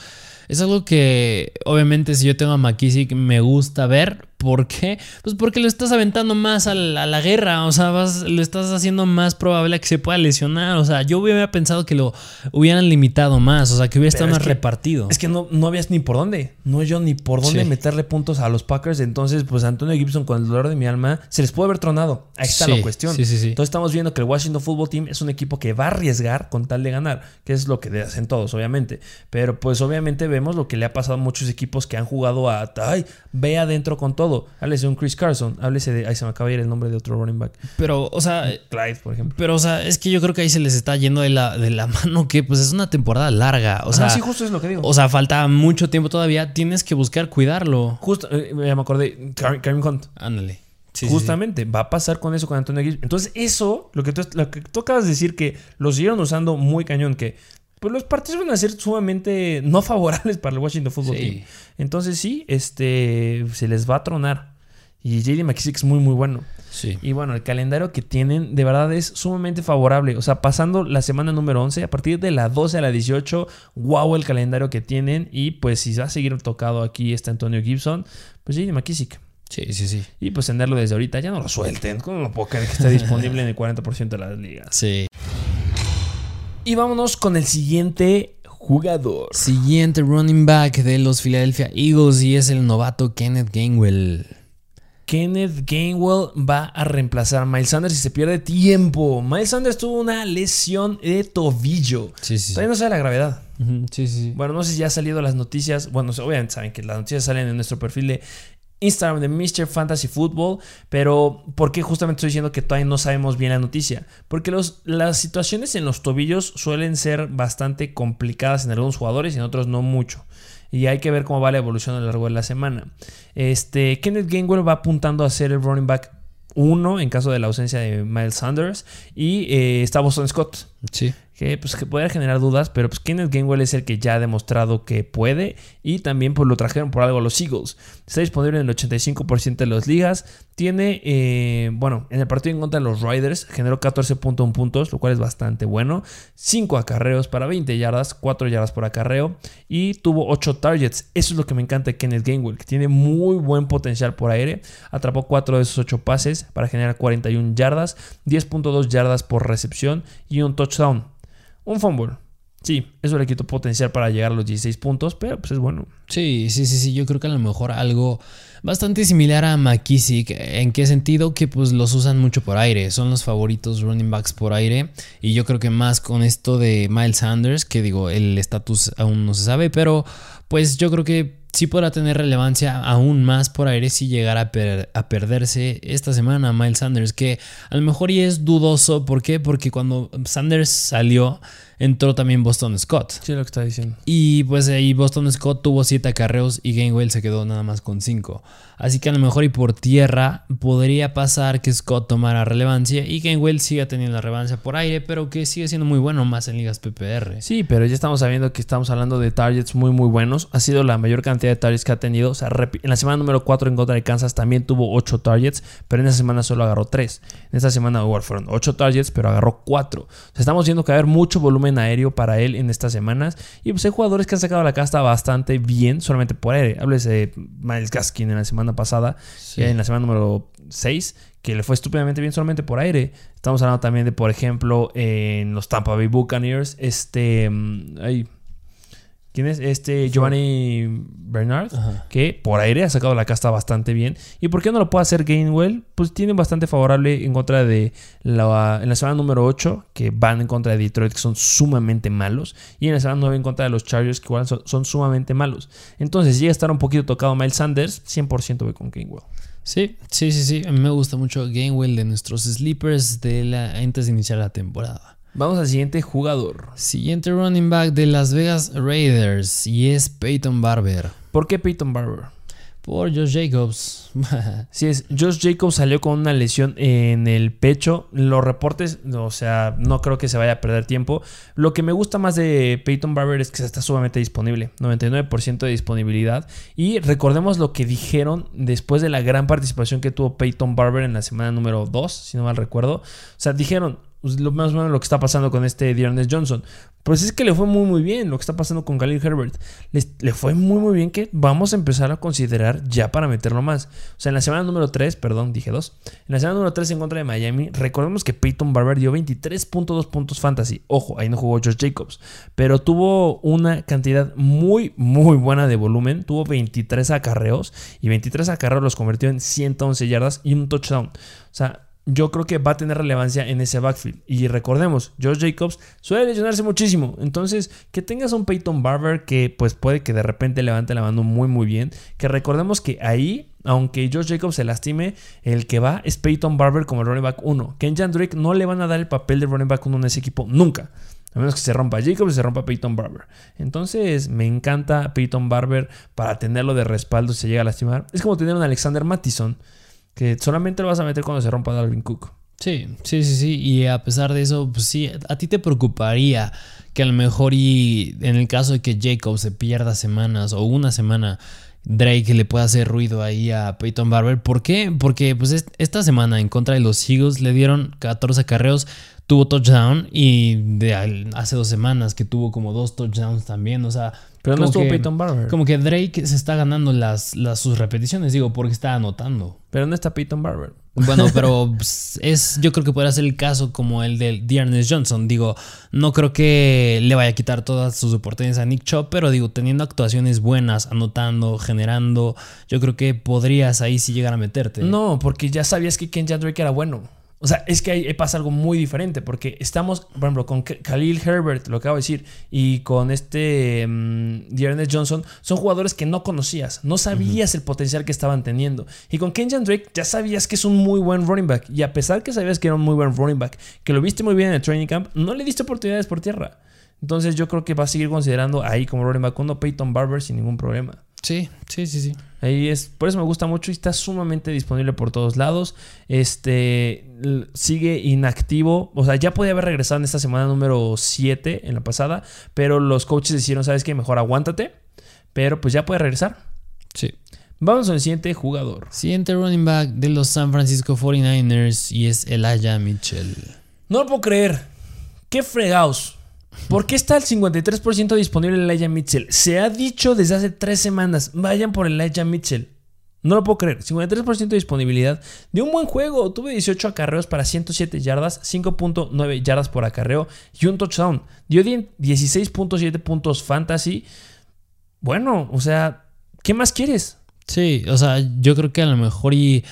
[0.49, 4.27] Es algo que, obviamente, si yo tengo a McKissick, me gusta ver.
[4.37, 4.99] ¿Por qué?
[5.23, 8.43] Pues porque lo estás aventando más a la, a la guerra, o sea, vas, lo
[8.43, 10.77] estás haciendo más probable a que se pueda lesionar.
[10.77, 12.13] O sea, yo hubiera pensado que lo
[12.53, 15.09] hubieran limitado más, o sea, que hubiera Pero estado es más que- repartido.
[15.11, 16.55] Es que no, no habías ni por dónde.
[16.65, 17.69] No yo ni por dónde Sí.
[17.69, 19.01] meterle puntos a los Packers.
[19.01, 22.29] Entonces, pues Antonio Gibson, con el dolor de mi alma, se les puede haber tronado.
[22.37, 23.15] Ahí está Sí, la cuestión.
[23.15, 23.49] sí, sí, sí.
[23.51, 26.51] Entonces estamos viendo que el Washington Football Team es un equipo que va a arriesgar
[26.51, 29.01] con tal de ganar, que es lo que hacen todos, obviamente.
[29.31, 32.51] Pero pues obviamente vemos lo que le ha pasado a muchos equipos que han jugado
[32.51, 34.34] a, ay, ve adentro con todo.
[34.61, 36.91] Háblese de un Chris Carson, háblese de, ay, se me acaba de ir el nombre
[36.91, 37.53] de otro running back.
[37.77, 39.35] Pero, o sea, Clyde, por ejemplo.
[39.39, 41.57] pero, o sea, es que yo creo que ahí se les está yendo de la,
[41.59, 43.83] de la mano que, pues, es una temporada larga.
[43.87, 44.83] O sea, Ah, sí, justo es lo que digo.
[44.85, 46.53] O sea, falta mucho tiempo todavía.
[46.55, 47.99] Tienes que buscar cuidarlo.
[48.01, 50.07] Justo, eh, ya me acordé, Kareem Hunt.
[50.17, 50.61] Ándale.
[50.93, 53.01] Sí, sí, Justamente, va a pasar con eso con Antonio Gibson.
[53.03, 56.57] Entonces, eso, lo que, tú, lo que tú acabas de decir, que lo siguieron usando
[56.57, 57.37] muy cañón, que
[57.85, 60.91] pues los partidos van a ser sumamente no favorables para el Washington.
[60.91, 61.31] Football Sí.
[61.31, 61.45] Team.
[61.77, 64.55] Entonces, sí, este, se les va a tronar.
[65.03, 66.41] Y JD McKissick es muy, muy bueno.
[66.71, 66.99] Sí.
[67.03, 70.17] Y bueno, el calendario que tienen de verdad es sumamente favorable.
[70.17, 73.47] O sea, pasando la semana número 11, a partir de la 12 a la 18,
[73.75, 75.29] wow el calendario que tienen.
[75.31, 78.07] Y pues si va a seguir tocado aquí este Antonio Gibson,
[78.45, 79.21] pues JD McKissick.
[79.51, 80.03] Sí, sí, sí.
[80.21, 82.01] Y pues tenerlo desde ahorita, ya no lo suelten.
[82.01, 84.69] ¿Cómo no puedo creer que esté disponible en el 40% de las ligas?
[84.75, 85.07] Sí.
[86.67, 89.29] Y vámonos con el siguiente jugador.
[89.33, 94.27] Siguiente running back de los Philadelphia Eagles y es el novato Kenneth Gainwell.
[95.05, 99.21] Kenneth Gainwell va a reemplazar a Miles Sanders y se pierde tiempo.
[99.21, 102.13] Miles Sanders tuvo una lesión de tobillo.
[102.23, 102.55] Sí, sí.
[102.55, 103.43] Todavía no sabe la gravedad.
[103.61, 104.33] Ujú, Sí, sí, sí.
[104.35, 105.93] Bueno, no sé si ya han salido las noticias.
[105.93, 108.23] Bueno, obviamente saben que las noticias salen en nuestro perfil de
[108.85, 109.67] Instagram de Mr.
[109.67, 110.59] Fantasy Football.
[110.89, 114.07] Pero, ¿por qué justamente estoy diciendo que todavía no sabemos bien la noticia?
[114.29, 119.39] Porque los, las situaciones en los tobillos suelen ser bastante complicadas en algunos jugadores y
[119.39, 120.25] en otros no mucho.
[120.71, 122.89] Y hay que ver cómo va la evolución a lo largo de la semana.
[123.35, 126.11] Este, Kenneth Gainwell va apuntando a ser el running back
[126.55, 128.85] 1 en caso de la ausencia de Miles Sanders.
[129.15, 131.15] Y eh, está Boston Scott Sí.
[131.35, 134.21] Que, pues, que podría generar dudas, pero pues Kenneth Gainwell es el que ya ha
[134.21, 137.77] demostrado que puede y también pues lo trajeron por algo a los Eagles.
[138.07, 140.25] Está disponible en el 85% de las ligas.
[140.55, 144.99] Tiene, eh, bueno, en el partido en contra de los Riders generó 14.1 puntos, lo
[144.99, 146.05] cual es bastante bueno.
[146.37, 149.37] 5 acarreos para 20 yardas, 4 yardas por acarreo
[149.69, 151.11] y tuvo 8 targets.
[151.15, 154.31] Eso es lo que me encanta de Kenneth Gainwell, que tiene muy buen potencial por
[154.31, 154.63] aire.
[154.93, 160.43] Atrapó 4 de esos 8 pases para generar 41 yardas, 10.2 yardas por recepción y
[160.43, 161.15] un touchdown.
[161.65, 162.17] Un fumble.
[162.65, 165.87] Sí, eso le quitó potencial para llegar a los 16 puntos, pero pues es bueno.
[166.09, 166.95] Sí, sí, sí, sí.
[166.95, 168.21] Yo creo que a lo mejor algo
[168.63, 170.31] bastante similar a McKissick.
[170.31, 171.35] ¿En qué sentido?
[171.35, 172.91] Que pues los usan mucho por aire.
[172.91, 174.89] Son los favoritos running backs por aire.
[175.21, 179.27] Y yo creo que más con esto de Miles Sanders, que digo, el estatus aún
[179.27, 180.07] no se sabe, pero
[180.49, 184.53] pues yo creo que sí podrá tener relevancia aún más por aire si llegara a,
[184.53, 187.39] per- a perderse esta semana Miles Sanders, que
[187.71, 189.05] a lo mejor y es dudoso.
[189.05, 189.41] ¿Por qué?
[189.41, 191.41] Porque cuando Sanders salió,
[191.79, 193.13] entró también Boston Scott.
[193.23, 193.97] Sí, lo que está diciendo.
[194.05, 198.01] Y pues ahí Boston Scott tuvo 7 acarreos y Gainwell se quedó nada más con
[198.01, 198.43] 5.
[198.85, 203.21] Así que a lo mejor y por tierra podría pasar que Scott tomara relevancia y
[203.21, 206.81] Gainwell siga teniendo relevancia por aire, pero que sigue siendo muy bueno más en ligas
[206.81, 207.41] PPR.
[207.41, 210.51] Sí, pero ya estamos sabiendo que estamos hablando de targets muy, muy buenos.
[210.53, 212.33] Ha sido la mayor cantidad de targets que ha tenido.
[212.33, 215.65] O sea, en la semana número 4 en contra de Kansas también tuvo 8 targets,
[215.89, 217.23] pero en esa semana solo agarró 3.
[217.53, 220.03] En esta semana fueron 8 targets, pero agarró 4.
[220.03, 222.93] O sea, estamos viendo que va a haber mucho volumen aéreo para él en estas
[222.93, 223.39] semanas.
[223.63, 226.77] Y pues hay jugadores que han sacado la casta bastante bien, solamente por aire.
[226.79, 229.61] Háblese de Miles Gaskin en la semana pasada, Sí.
[229.61, 233.13] y en la semana número 6, que le fue estúpidamente bien solamente por aire.
[233.35, 237.49] Estamos hablando también de, por ejemplo, en los Tampa Bay Buccaneers, este...
[237.51, 238.29] mm, ay,
[239.35, 239.59] ¿Quién es?
[239.59, 242.07] Este Giovanni Bernard, Ajá.
[242.09, 244.17] que por aire ha sacado la casta bastante bien.
[244.41, 245.83] ¿Y por qué no lo puede hacer Gainwell?
[245.97, 247.93] Pues tiene bastante favorable en contra de
[248.23, 252.11] la, en la semana número 8, que van en contra de Detroit, que son sumamente
[252.11, 252.55] malos.
[252.79, 255.35] Y en la semana 9 en contra de los Chargers, que igual son, son sumamente
[255.35, 255.69] malos.
[255.99, 259.25] Entonces, llega a estar un poquito tocado Miles Sanders, 100% voy con Gainwell.
[259.65, 260.63] Sí, sí, sí, sí.
[260.65, 264.51] A mí me gusta mucho Gainwell de nuestros sleepers de la, antes de iniciar la
[264.51, 265.14] temporada.
[265.37, 266.69] Vamos al siguiente jugador.
[266.77, 271.11] Siguiente running back de Las Vegas Raiders y es Peyton Barber.
[271.33, 272.27] ¿Por qué Peyton Barber?
[272.83, 274.13] Por Josh Jacobs.
[274.71, 278.07] Si es, Josh Jacobs salió con una lesión en el pecho.
[278.13, 281.21] Los reportes, o sea, no creo que se vaya a perder tiempo.
[281.57, 284.71] Lo que me gusta más de Peyton Barber es que está sumamente disponible.
[284.79, 286.47] 99% de disponibilidad.
[286.77, 291.15] Y recordemos lo que dijeron después de la gran participación que tuvo Peyton Barber en
[291.15, 292.99] la semana número 2, si no mal recuerdo.
[292.99, 293.03] O
[293.37, 296.65] sea, dijeron, pues, lo más o menos lo que está pasando con este Dearness Johnson.
[297.03, 299.55] Pues es que le fue muy muy bien lo que está pasando con Khalil Herbert.
[299.93, 303.61] Les- le fue muy muy bien que vamos a empezar a considerar ya para meterlo
[303.61, 303.91] más.
[304.13, 305.93] O sea, en la semana número 3, perdón, dije 2.
[306.07, 310.09] En la semana número 3 en contra de Miami, recordemos que Peyton Barber dio 23.2
[310.09, 310.81] puntos fantasy.
[310.87, 312.21] Ojo, ahí no jugó Josh Jacobs.
[312.55, 316.25] Pero tuvo una cantidad muy muy buena de volumen.
[316.25, 321.09] Tuvo 23 acarreos y 23 acarreos los convirtió en 111 yardas y un touchdown.
[321.09, 321.11] O
[321.57, 324.21] sea, yo creo que va a tener relevancia en ese backfield.
[324.27, 327.17] Y recordemos, Josh Jacobs suele lesionarse muchísimo.
[327.21, 331.23] Entonces, que tengas un Peyton Barber que pues puede que de repente levante la mano
[331.23, 331.91] muy muy bien.
[332.17, 336.85] Que recordemos que ahí, aunque Josh Jacobs se lastime, el que va es Peyton Barber
[336.85, 337.77] como el running back 1.
[337.79, 340.21] Kenjan Drake no le van a dar el papel de running back 1 en ese
[340.21, 340.91] equipo nunca.
[341.35, 343.23] A menos que se rompa Jacobs y se rompa Peyton Barber.
[343.59, 348.07] Entonces, me encanta Peyton Barber para tenerlo de respaldo si se llega a lastimar.
[348.13, 349.57] Es como tener un Alexander Mattison.
[350.15, 352.33] Que solamente lo vas a meter cuando se rompa Dalvin Cook.
[352.61, 353.55] Sí, sí, sí, sí.
[353.61, 356.53] Y a pesar de eso, pues sí, a ti te preocuparía
[356.93, 360.63] que a lo mejor y en el caso de que Jacob se pierda semanas o
[360.63, 361.39] una semana,
[361.83, 364.41] Drake le pueda hacer ruido ahí a Peyton Barber.
[364.43, 364.95] ¿Por qué?
[364.97, 368.87] Porque pues es- esta semana en contra de los Eagles le dieron 14 carreos,
[369.27, 370.95] tuvo touchdown y de
[371.35, 373.85] hace dos semanas que tuvo como dos touchdowns también.
[373.85, 374.13] O sea,
[374.45, 375.49] Pero no estuvo que- Peyton Barber.
[375.49, 379.59] Como que Drake se está ganando las, las, sus repeticiones, digo, porque está anotando.
[379.71, 380.75] Pero no está Peyton Barber.
[380.93, 384.87] Bueno, pero pues, es, yo creo que podría ser el caso como el de Dearness
[384.91, 385.29] Johnson.
[385.29, 385.57] Digo,
[385.93, 389.51] no creo que le vaya a quitar todas sus oportunidades a Nick Chubb, pero digo,
[389.51, 392.37] teniendo actuaciones buenas, anotando, generando,
[392.69, 394.83] yo creo que podrías ahí sí llegar a meterte.
[394.83, 397.01] No, porque ya sabías que Kenyan Drake era bueno.
[397.45, 401.21] O sea, es que ahí pasa algo muy diferente, porque estamos, por ejemplo, con Khalil
[401.23, 406.23] Herbert, lo acabo de decir, y con este um, Dearness Johnson, son jugadores que no
[406.23, 408.87] conocías, no sabías el potencial que estaban teniendo.
[409.11, 411.93] Y con Kenyan Drake ya sabías que es un muy buen running back, y a
[411.93, 414.49] pesar que sabías que era un muy buen running back, que lo viste muy bien
[414.49, 416.63] en el training camp, no le diste oportunidades por tierra.
[417.03, 420.23] Entonces yo creo que va a seguir considerando ahí como running back uno Peyton Barber
[420.23, 421.05] sin ningún problema.
[421.23, 422.17] Sí, sí, sí, sí.
[422.45, 425.75] Ahí es, por eso me gusta mucho y está sumamente disponible por todos lados.
[426.09, 427.11] Este
[427.55, 431.81] sigue inactivo, o sea, ya podía haber regresado en esta semana número 7 en la
[431.81, 433.95] pasada, pero los coaches decidieron, ¿sabes qué?
[433.95, 434.75] Mejor aguántate,
[435.33, 436.37] pero pues ya puede regresar.
[436.93, 437.15] Sí.
[437.61, 438.89] Vamos al siguiente jugador.
[438.91, 443.35] Siguiente running back de los San Francisco 49ers y es Elijah Mitchell.
[443.89, 444.67] No lo puedo creer.
[445.31, 446.19] ¿Qué fregados?
[446.69, 449.27] ¿Por qué está el 53% disponible en Elijah Mitchell?
[449.31, 452.75] Se ha dicho desde hace tres semanas, vayan por Elijah Mitchell.
[453.25, 453.79] No lo puedo creer.
[453.79, 456.31] 53% de disponibilidad de un buen juego.
[456.33, 460.29] Tuve 18 acarreos para 107 yardas, 5.9 yardas por acarreo
[460.61, 461.23] y un touchdown.
[461.49, 464.05] Dio 10 16.7 puntos fantasy.
[465.01, 466.05] Bueno, o sea,
[466.43, 467.17] ¿qué más quieres?
[467.47, 469.65] Sí, o sea, yo creo que a lo mejor y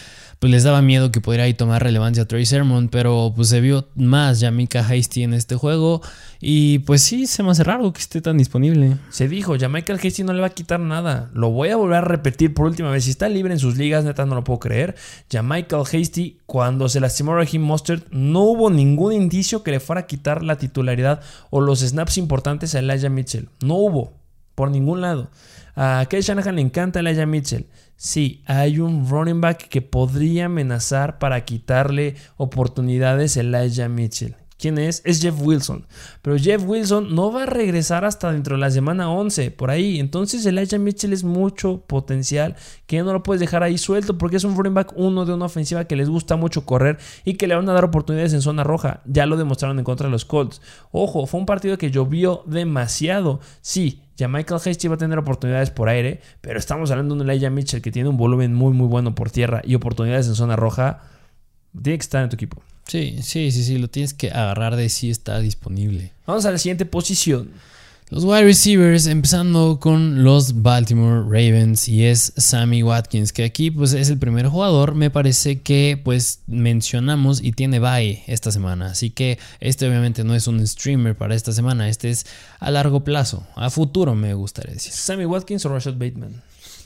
[0.43, 3.61] pues les daba miedo que pudiera ahí tomar relevancia a Trey Sermon, pero pues se
[3.61, 6.03] vio más Yamika Hasty en este juego
[6.41, 8.97] y pues sí, se me hace raro que esté tan disponible.
[9.11, 11.31] Se dijo, Michael Hasty no le va a quitar nada.
[11.33, 13.05] Lo voy a volver a repetir por última vez.
[13.05, 14.97] Si está libre en sus ligas, neta, no lo puedo creer.
[15.45, 20.07] Michael Hasty, cuando se lastimó Raheem Mostert, no hubo ningún indicio que le fuera a
[20.09, 23.49] quitar la titularidad o los snaps importantes a Elijah Mitchell.
[23.61, 24.15] No hubo,
[24.57, 25.31] por ningún lado.
[25.77, 27.67] A Kyle Shanahan le encanta Elijah Mitchell.
[28.05, 34.42] Sí, hay un running back que podría amenazar para quitarle oportunidades a Elijah Mitchell.
[34.63, 35.03] ¿Quién es?
[35.05, 35.89] Es Jeff Wilson.
[36.23, 39.99] Pero Jeff Wilson no va a regresar hasta dentro de la semana 11, por ahí.
[39.99, 42.55] Entonces Elijah Mitchell es mucho potencial
[42.87, 45.47] que no lo puedes dejar ahí suelto porque es un running back uno de una
[45.47, 48.63] ofensiva que les gusta mucho correr y que le van a dar oportunidades en zona
[48.63, 49.01] roja.
[49.05, 50.63] Ya lo demostraron en contra de los Colts.
[50.93, 53.41] Ojo, fue un partido que llovió demasiado.
[53.63, 57.29] Sí, ya Michael Hasty va a tener oportunidades por aire, pero estamos hablando de un
[57.29, 60.55] Elijah Mitchell que tiene un volumen muy muy bueno por tierra y oportunidades en zona
[60.55, 61.01] roja.
[61.73, 62.63] Tiene que estar en tu equipo.
[62.87, 66.13] Sí, sí, sí, sí, lo tienes que agarrar de si está disponible.
[66.27, 67.51] Vamos a la siguiente posición.
[68.13, 73.95] Los wide receivers, empezando con los Baltimore Ravens y es Sammy Watkins, que aquí pues
[73.95, 79.09] es el primer jugador, me parece que pues mencionamos y tiene bye esta semana, así
[79.09, 82.27] que este obviamente no es un streamer para esta semana, este es
[82.61, 84.93] a largo plazo, a futuro me gustaría decir.
[84.93, 86.43] Sammy Watkins o Rashad Bateman.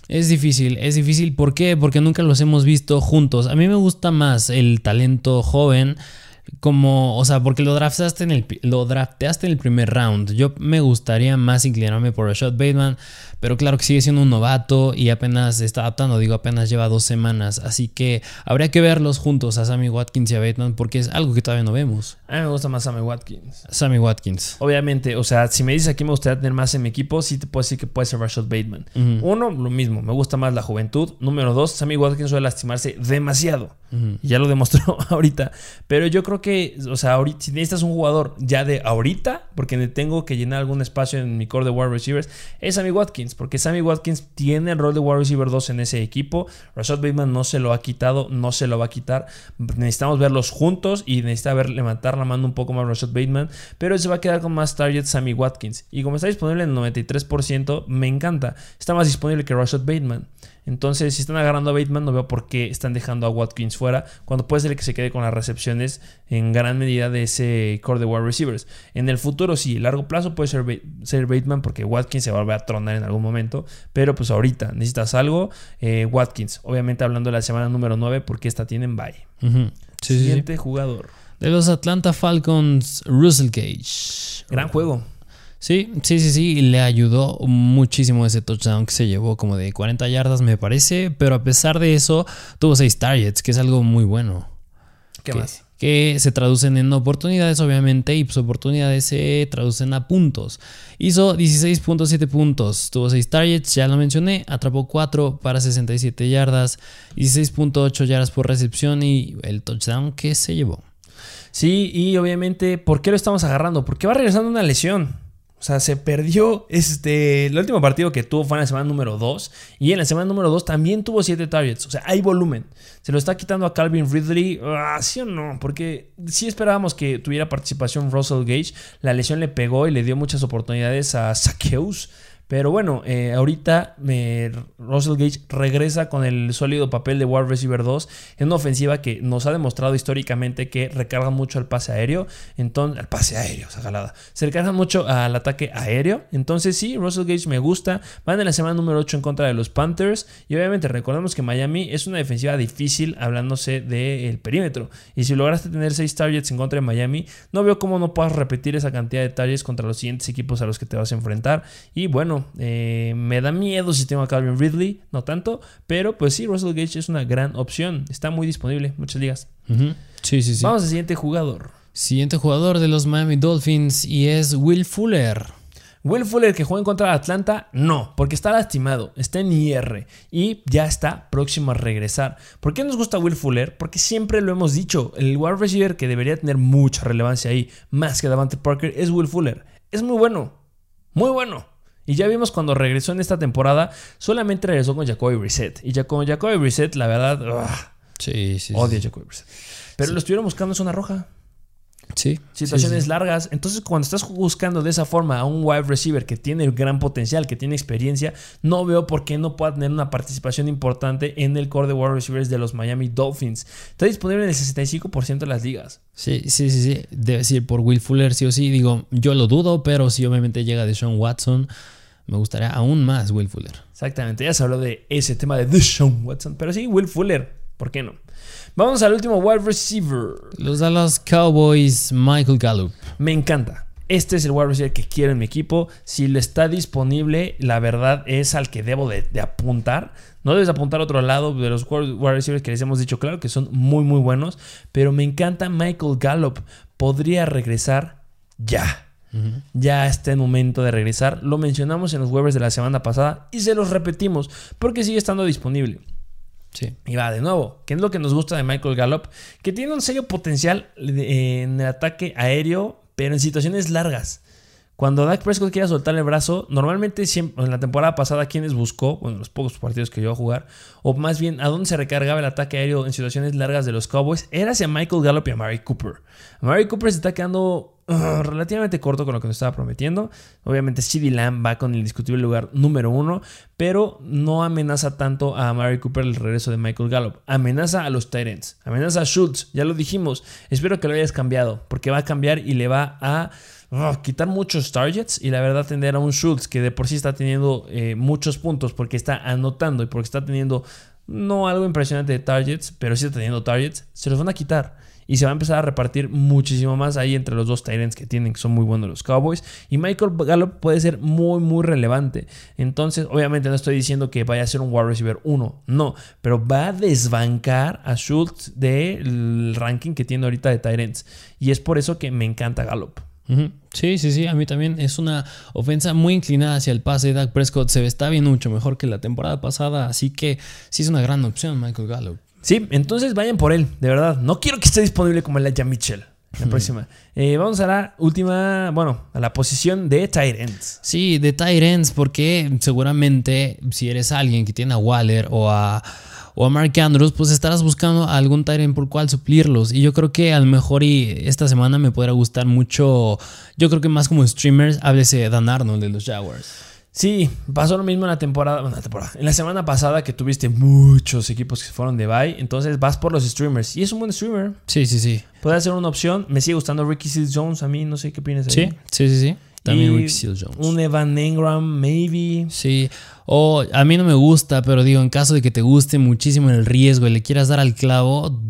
[0.08, 1.76] Es difícil, es difícil, ¿por qué?
[1.76, 3.48] Porque nunca los hemos visto juntos.
[3.48, 5.96] A mí me gusta más el talento joven
[6.60, 10.32] como, o sea, porque lo draftaste en el lo drafteaste en el primer round.
[10.32, 12.96] Yo me gustaría más inclinarme por Rashad Bateman,
[13.46, 17.04] pero claro que sigue siendo un novato y apenas está adaptando, digo, apenas lleva dos
[17.04, 21.10] semanas, así que habría que verlos juntos a Sammy Watkins y a Bateman porque es
[21.10, 22.18] algo que todavía no vemos.
[22.26, 23.62] A mí me gusta más Sammy Watkins.
[23.70, 24.56] Sammy Watkins.
[24.58, 27.38] Obviamente, o sea, si me dices aquí me gustaría tener más en mi equipo, sí
[27.38, 28.86] te puedo decir que puede ser Rashad Bateman.
[29.22, 31.12] Uno, lo mismo, me gusta más la juventud.
[31.20, 33.76] Número dos, Sammy Watkins suele lastimarse demasiado.
[33.92, 35.52] Y ya lo demostró ahorita.
[35.86, 39.86] Pero yo creo que, o sea, ahorita, si necesitas un jugador ya de ahorita, porque
[39.88, 42.28] tengo que llenar algún espacio en mi core de wide receivers,
[42.60, 43.35] es Sammy Watkins.
[43.36, 46.46] Porque Sammy Watkins tiene el rol de wide receiver 2 en ese equipo.
[46.74, 49.26] Rashad Bateman no se lo ha quitado, no se lo va a quitar.
[49.58, 53.48] Necesitamos verlos juntos y necesita ver, levantar la mano un poco más Rashad Bateman.
[53.78, 55.86] Pero se va a quedar con más targets Sammy Watkins.
[55.90, 58.56] Y como está disponible en 93%, me encanta.
[58.78, 60.26] Está más disponible que Rashad Bateman.
[60.66, 64.04] Entonces, si están agarrando a Bateman, no veo por qué están dejando a Watkins fuera,
[64.24, 68.00] cuando puede ser que se quede con las recepciones en gran medida de ese core
[68.00, 68.66] de wide receivers.
[68.92, 72.38] En el futuro, sí, a largo plazo puede ser, ser Bateman, porque Watkins se va
[72.38, 75.50] a volver a tronar en algún momento, pero pues ahorita necesitas algo.
[75.80, 79.14] eh, Watkins, obviamente hablando de la semana número 9, porque esta tienen bye.
[79.42, 79.70] Ujú.
[80.02, 80.18] Sí, sí, sí.
[80.24, 81.08] Siguiente jugador.
[81.38, 84.44] De los Atlanta Falcons, Russell Gage.
[84.48, 85.04] Gran juego.
[85.58, 90.06] Sí, sí, sí, sí, le ayudó muchísimo ese touchdown que se llevó como de 40
[90.08, 92.26] yardas me parece, pero a pesar de eso
[92.58, 94.48] tuvo 6 targets, que es algo muy bueno.
[95.22, 95.64] ¿Qué que, más?
[95.78, 100.60] Que se traducen en oportunidades obviamente y pues oportunidades se traducen a puntos.
[100.98, 106.78] Hizo 16.7 puntos, tuvo 6 targets, ya lo mencioné, atrapó 4 para 67 yardas,
[107.16, 110.84] 16.8 yardas por recepción y el touchdown que se llevó.
[111.50, 113.86] Sí, y obviamente, ¿por qué lo estamos agarrando?
[113.86, 115.25] Porque va regresando una lesión.
[115.66, 117.46] Sea, se perdió este.
[117.46, 119.50] El último partido que tuvo fue en la semana número 2.
[119.80, 121.86] Y en la semana número 2 también tuvo 7 targets.
[121.86, 122.66] O sea, hay volumen.
[123.02, 124.60] Se lo está quitando a Calvin Ridley.
[124.62, 125.58] Ah, ¿Sí o no?
[125.60, 128.74] Porque sí esperábamos que tuviera participación Russell Gage.
[129.00, 132.10] La lesión le pegó y le dio muchas oportunidades a Saqueus.
[132.48, 137.82] Pero bueno, eh, ahorita eh, Russell Gage regresa con el sólido papel de wide receiver
[137.82, 142.28] 2 en una ofensiva que nos ha demostrado históricamente que recarga mucho al pase aéreo.
[142.56, 143.68] Entonces, al pase aéreo.
[144.32, 146.22] Se recarga mucho al ataque aéreo.
[146.30, 148.00] Entonces, sí, Russell Gage me gusta.
[148.24, 150.28] Van en la semana número 8 en contra de los Panthers.
[150.48, 154.88] Y obviamente, recordemos que Miami es una defensiva difícil hablándose del perímetro.
[155.16, 158.32] Y si lograste tener 6 targets en contra de Miami, no veo cómo no puedas
[158.32, 161.16] repetir esa cantidad de targets contra los siguientes equipos a los que te vas a
[161.16, 161.64] enfrentar.
[161.92, 166.34] Y bueno, eh, me da miedo si tengo a Calvin Ridley, no tanto, pero pues
[166.34, 168.04] sí, Russell Gage es una gran opción.
[168.10, 169.48] Está muy disponible, muchas ligas.
[170.22, 170.62] Sí, sí, sí.
[170.62, 171.70] Vamos al siguiente jugador.
[171.92, 175.46] Siguiente jugador de los Miami Dolphins y es Will Fuller.
[176.06, 180.06] Will Fuller que juega en contra de Atlanta, no, porque está lastimado, está en IR
[180.30, 182.36] y ya está próximo a regresar.
[182.60, 183.76] ¿Por qué nos gusta Will Fuller?
[183.76, 188.20] Porque siempre lo hemos dicho, el wide receiver que debería tener mucha relevancia ahí, más
[188.20, 189.66] que Davante Parker, es Will Fuller.
[189.90, 190.52] Es muy bueno,
[191.12, 191.66] muy bueno.
[192.06, 195.80] Y ya vimos cuando regresó en esta temporada, solamente regresó con Jacoby Brissett.
[195.84, 198.72] Y ya con Jacoby Brissett, la verdad, ah, Sí, sí.
[198.74, 199.08] odio a sí.
[199.08, 199.46] Jacoby Brissett.
[199.96, 201.28] Pero lo estuvieron buscando en zona roja.
[202.14, 202.38] Sí.
[202.52, 203.08] Situaciones sí, sí.
[203.08, 203.48] largas.
[203.52, 207.46] Entonces, cuando estás buscando de esa forma a un wide receiver que tiene gran potencial,
[207.46, 208.32] que tiene experiencia,
[208.62, 212.14] no veo por qué no pueda tener una participación importante en el core de wide
[212.14, 213.66] receivers de los Miami Dolphins.
[213.90, 216.00] Está disponible en el 65% de las ligas.
[216.14, 217.04] Sí, sí, sí, sí.
[217.10, 218.70] Debe ser por Will Fuller, sí o sí.
[218.70, 221.68] Digo, yo lo dudo, pero si obviamente llega de Sean Watson,
[222.26, 223.74] me gustaría aún más Will Fuller.
[223.92, 226.56] Exactamente, ya se habló de ese tema de Deshaun Watson.
[226.56, 228.14] Pero sí, Will Fuller, ¿por qué no?
[228.74, 230.34] Vamos al último wide receiver.
[230.58, 232.92] Los Dallas Cowboys, Michael Gallup.
[233.18, 233.86] Me encanta.
[234.08, 235.88] Este es el wide receiver que quiero en mi equipo.
[236.04, 240.14] Si le está disponible, la verdad es al que debo de, de apuntar.
[240.44, 243.40] No debes apuntar a otro lado de los wide receivers que les hemos dicho, claro
[243.40, 244.58] que son muy, muy buenos.
[244.92, 246.60] Pero me encanta Michael Gallup.
[246.96, 248.22] Podría regresar
[248.58, 249.05] ya.
[249.72, 251.42] Ya está el momento de regresar.
[251.42, 255.18] Lo mencionamos en los waivers de la semana pasada y se los repetimos porque sigue
[255.18, 256.00] estando disponible.
[256.72, 256.94] Sí.
[257.06, 259.28] Y va de nuevo, ¿qué es lo que nos gusta de Michael Gallup?
[259.62, 264.42] Que tiene un serio potencial en el ataque aéreo, pero en situaciones largas.
[264.96, 269.18] Cuando Dak Prescott quiera soltar el brazo, normalmente siempre, en la temporada pasada, ¿quiénes buscó?
[269.18, 270.66] Bueno, los pocos partidos que yo a jugar,
[271.02, 274.08] o más bien, ¿a dónde se recargaba el ataque aéreo en situaciones largas de los
[274.08, 274.48] Cowboys?
[274.50, 276.22] Era hacia Michael Gallup y a Mary Cooper.
[276.62, 280.30] Mary Cooper se está quedando uh, relativamente corto con lo que nos estaba prometiendo.
[280.64, 283.42] Obviamente, CD Lamb va con el indiscutible lugar número uno,
[283.76, 287.36] pero no amenaza tanto a Mary Cooper el regreso de Michael Gallup.
[287.46, 290.42] Amenaza a los Tyrants, amenaza a Schultz, ya lo dijimos.
[290.70, 293.50] Espero que lo hayas cambiado, porque va a cambiar y le va a
[293.90, 297.16] uh, quitar muchos targets y la verdad tender a un Schultz que de por sí
[297.16, 300.84] está teniendo eh, muchos puntos porque está anotando y porque está teniendo
[301.26, 304.96] no algo impresionante de targets, pero sí está teniendo targets, se los van a quitar.
[305.28, 308.26] Y se va a empezar a repartir muchísimo más ahí entre los dos Tyrants que
[308.26, 309.64] tienen, que son muy buenos los Cowboys.
[309.88, 312.46] Y Michael Gallup puede ser muy, muy relevante.
[312.76, 316.14] Entonces, obviamente no estoy diciendo que vaya a ser un wide receiver 1, no.
[316.42, 321.26] Pero va a desbancar a Schultz del ranking que tiene ahorita de Tyrants.
[321.58, 323.18] Y es por eso que me encanta Gallup.
[323.92, 324.46] Sí, sí, sí.
[324.46, 327.32] A mí también es una ofensa muy inclinada hacia el pase.
[327.32, 330.06] Dak Prescott se está bien mucho mejor que la temporada pasada.
[330.06, 330.58] Así que
[330.90, 332.38] sí es una gran opción, Michael Gallup.
[332.62, 334.38] Sí, entonces vayan por él, de verdad.
[334.38, 336.24] No quiero que esté disponible como Elijah Mitchell.
[336.58, 337.06] La próxima.
[337.34, 341.00] Eh, vamos a la última, bueno, a la posición de tight ends.
[341.02, 346.02] Sí, de tight ends, porque seguramente si eres alguien que tiene a Waller o a,
[346.58, 349.92] o a Mark Andrews, pues estarás buscando algún end por cual suplirlos.
[349.92, 353.38] Y yo creo que a lo mejor y esta semana me podrá gustar mucho,
[353.76, 356.66] yo creo que más como streamers, háblese Dan Arnold de los Jaguars.
[357.12, 360.32] Sí, pasó lo mismo en la temporada, bueno, la temporada, en la semana pasada que
[360.32, 364.12] tuviste muchos equipos que se fueron de bye, entonces vas por los streamers y es
[364.12, 364.72] un buen streamer.
[364.86, 365.42] Sí, sí, sí.
[365.62, 366.46] Puede ser una opción.
[366.48, 368.66] Me sigue gustando Ricky Seals Jones a mí, no sé qué opinas.
[368.68, 368.98] Sí, ahí.
[369.10, 369.56] sí, sí, sí.
[369.82, 370.76] También Y Rick Seals Jones.
[370.78, 372.66] Un Evan Engram, maybe.
[372.70, 373.08] Sí,
[373.46, 376.70] o a mí no me gusta, pero digo, en caso de que te guste muchísimo
[376.70, 378.60] el riesgo y le quieras dar al clavo,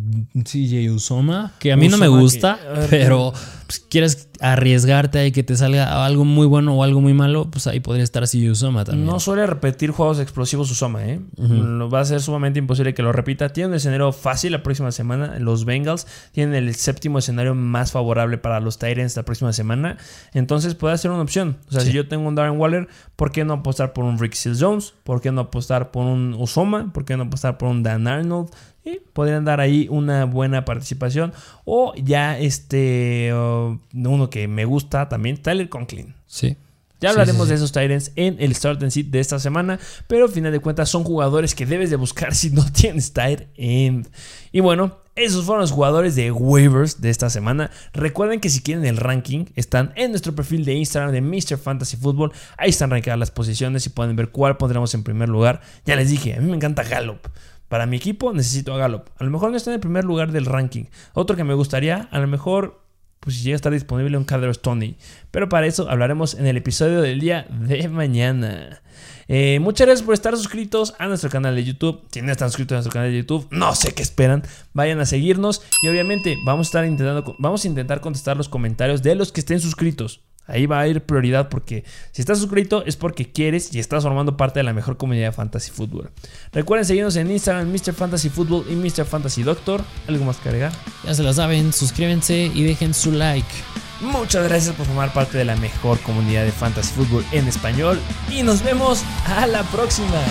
[0.44, 3.32] CJ Usoma, que a mí no me gusta, que- pero
[3.66, 7.66] pues, quieres arriesgarte ahí que te salga algo muy bueno o algo muy malo, pues
[7.66, 9.06] ahí podría estar CJ Usoma también.
[9.06, 11.20] No suele repetir juegos explosivos Usoma, ¿eh?
[11.38, 13.48] Va a ser sumamente imposible que lo repita.
[13.52, 15.38] Tiene un escenario fácil la próxima semana.
[15.38, 19.96] Los Bengals tienen el séptimo escenario más favorable para los Titans la próxima semana.
[20.34, 21.56] Entonces puede ser una opción.
[21.68, 21.88] O sea, Sí.
[21.88, 24.58] si yo tengo un Darren Waller, ¿por qué no apostar por un Rick Seals
[25.04, 26.92] ¿Por qué no apostar por un Usoma?
[26.92, 28.50] ¿Por qué no apostar por un Dan Arnold?
[28.84, 31.32] Y podrían dar ahí una buena participación.
[31.64, 36.14] O ya este, uno que me gusta también, Tyler Conklin.
[36.26, 36.56] Sí.
[37.00, 40.30] Ya hablaremos de esos Titans en el Start and Seat de esta semana, pero al
[40.30, 44.08] final de cuentas son jugadores que debes de buscar si no tienes tight end.
[44.50, 47.70] Y bueno, esos fueron los jugadores de waivers de esta semana.
[47.92, 51.58] Recuerden que si quieren el ranking, están en nuestro perfil de Instagram de Mr.
[51.58, 52.32] Fantasy Football.
[52.58, 55.62] Ahí están rankeadas las posiciones y pueden ver cuál pondremos en primer lugar.
[55.84, 57.28] Ya les dije, a mí me encanta Gallup.
[57.68, 59.08] Para mi equipo necesito a Gallup.
[59.18, 60.84] A lo mejor no está en el primer lugar del ranking.
[61.14, 62.85] Otro que me gustaría, a lo mejor
[63.26, 64.94] pues si llega a estar disponible un Cadero Tony.
[65.32, 68.82] Pero para eso hablaremos en el episodio del día de mañana.
[69.26, 72.02] Eh, muchas gracias por estar suscritos a nuestro canal de YouTube.
[72.12, 74.44] Si no están suscritos a nuestro canal de YouTube, no sé qué esperan.
[74.74, 79.02] Vayan a seguirnos y obviamente vamos a estar intentando, vamos a intentar contestar los comentarios
[79.02, 80.20] de los que estén suscritos.
[80.46, 84.36] Ahí va a ir prioridad porque si estás suscrito es porque quieres y estás formando
[84.36, 86.10] parte de la mejor comunidad de Fantasy Football.
[86.52, 87.92] Recuerden seguirnos en Instagram, Mr.
[87.92, 89.04] Fantasy Football y Mr.
[89.04, 89.82] Fantasy Doctor.
[90.08, 90.72] ¿Algo más que agregar?
[91.04, 93.46] Ya se lo saben, suscríbanse y dejen su like.
[94.00, 97.98] Muchas gracias por formar parte de la mejor comunidad de Fantasy Football en español
[98.30, 100.22] y nos vemos a la próxima.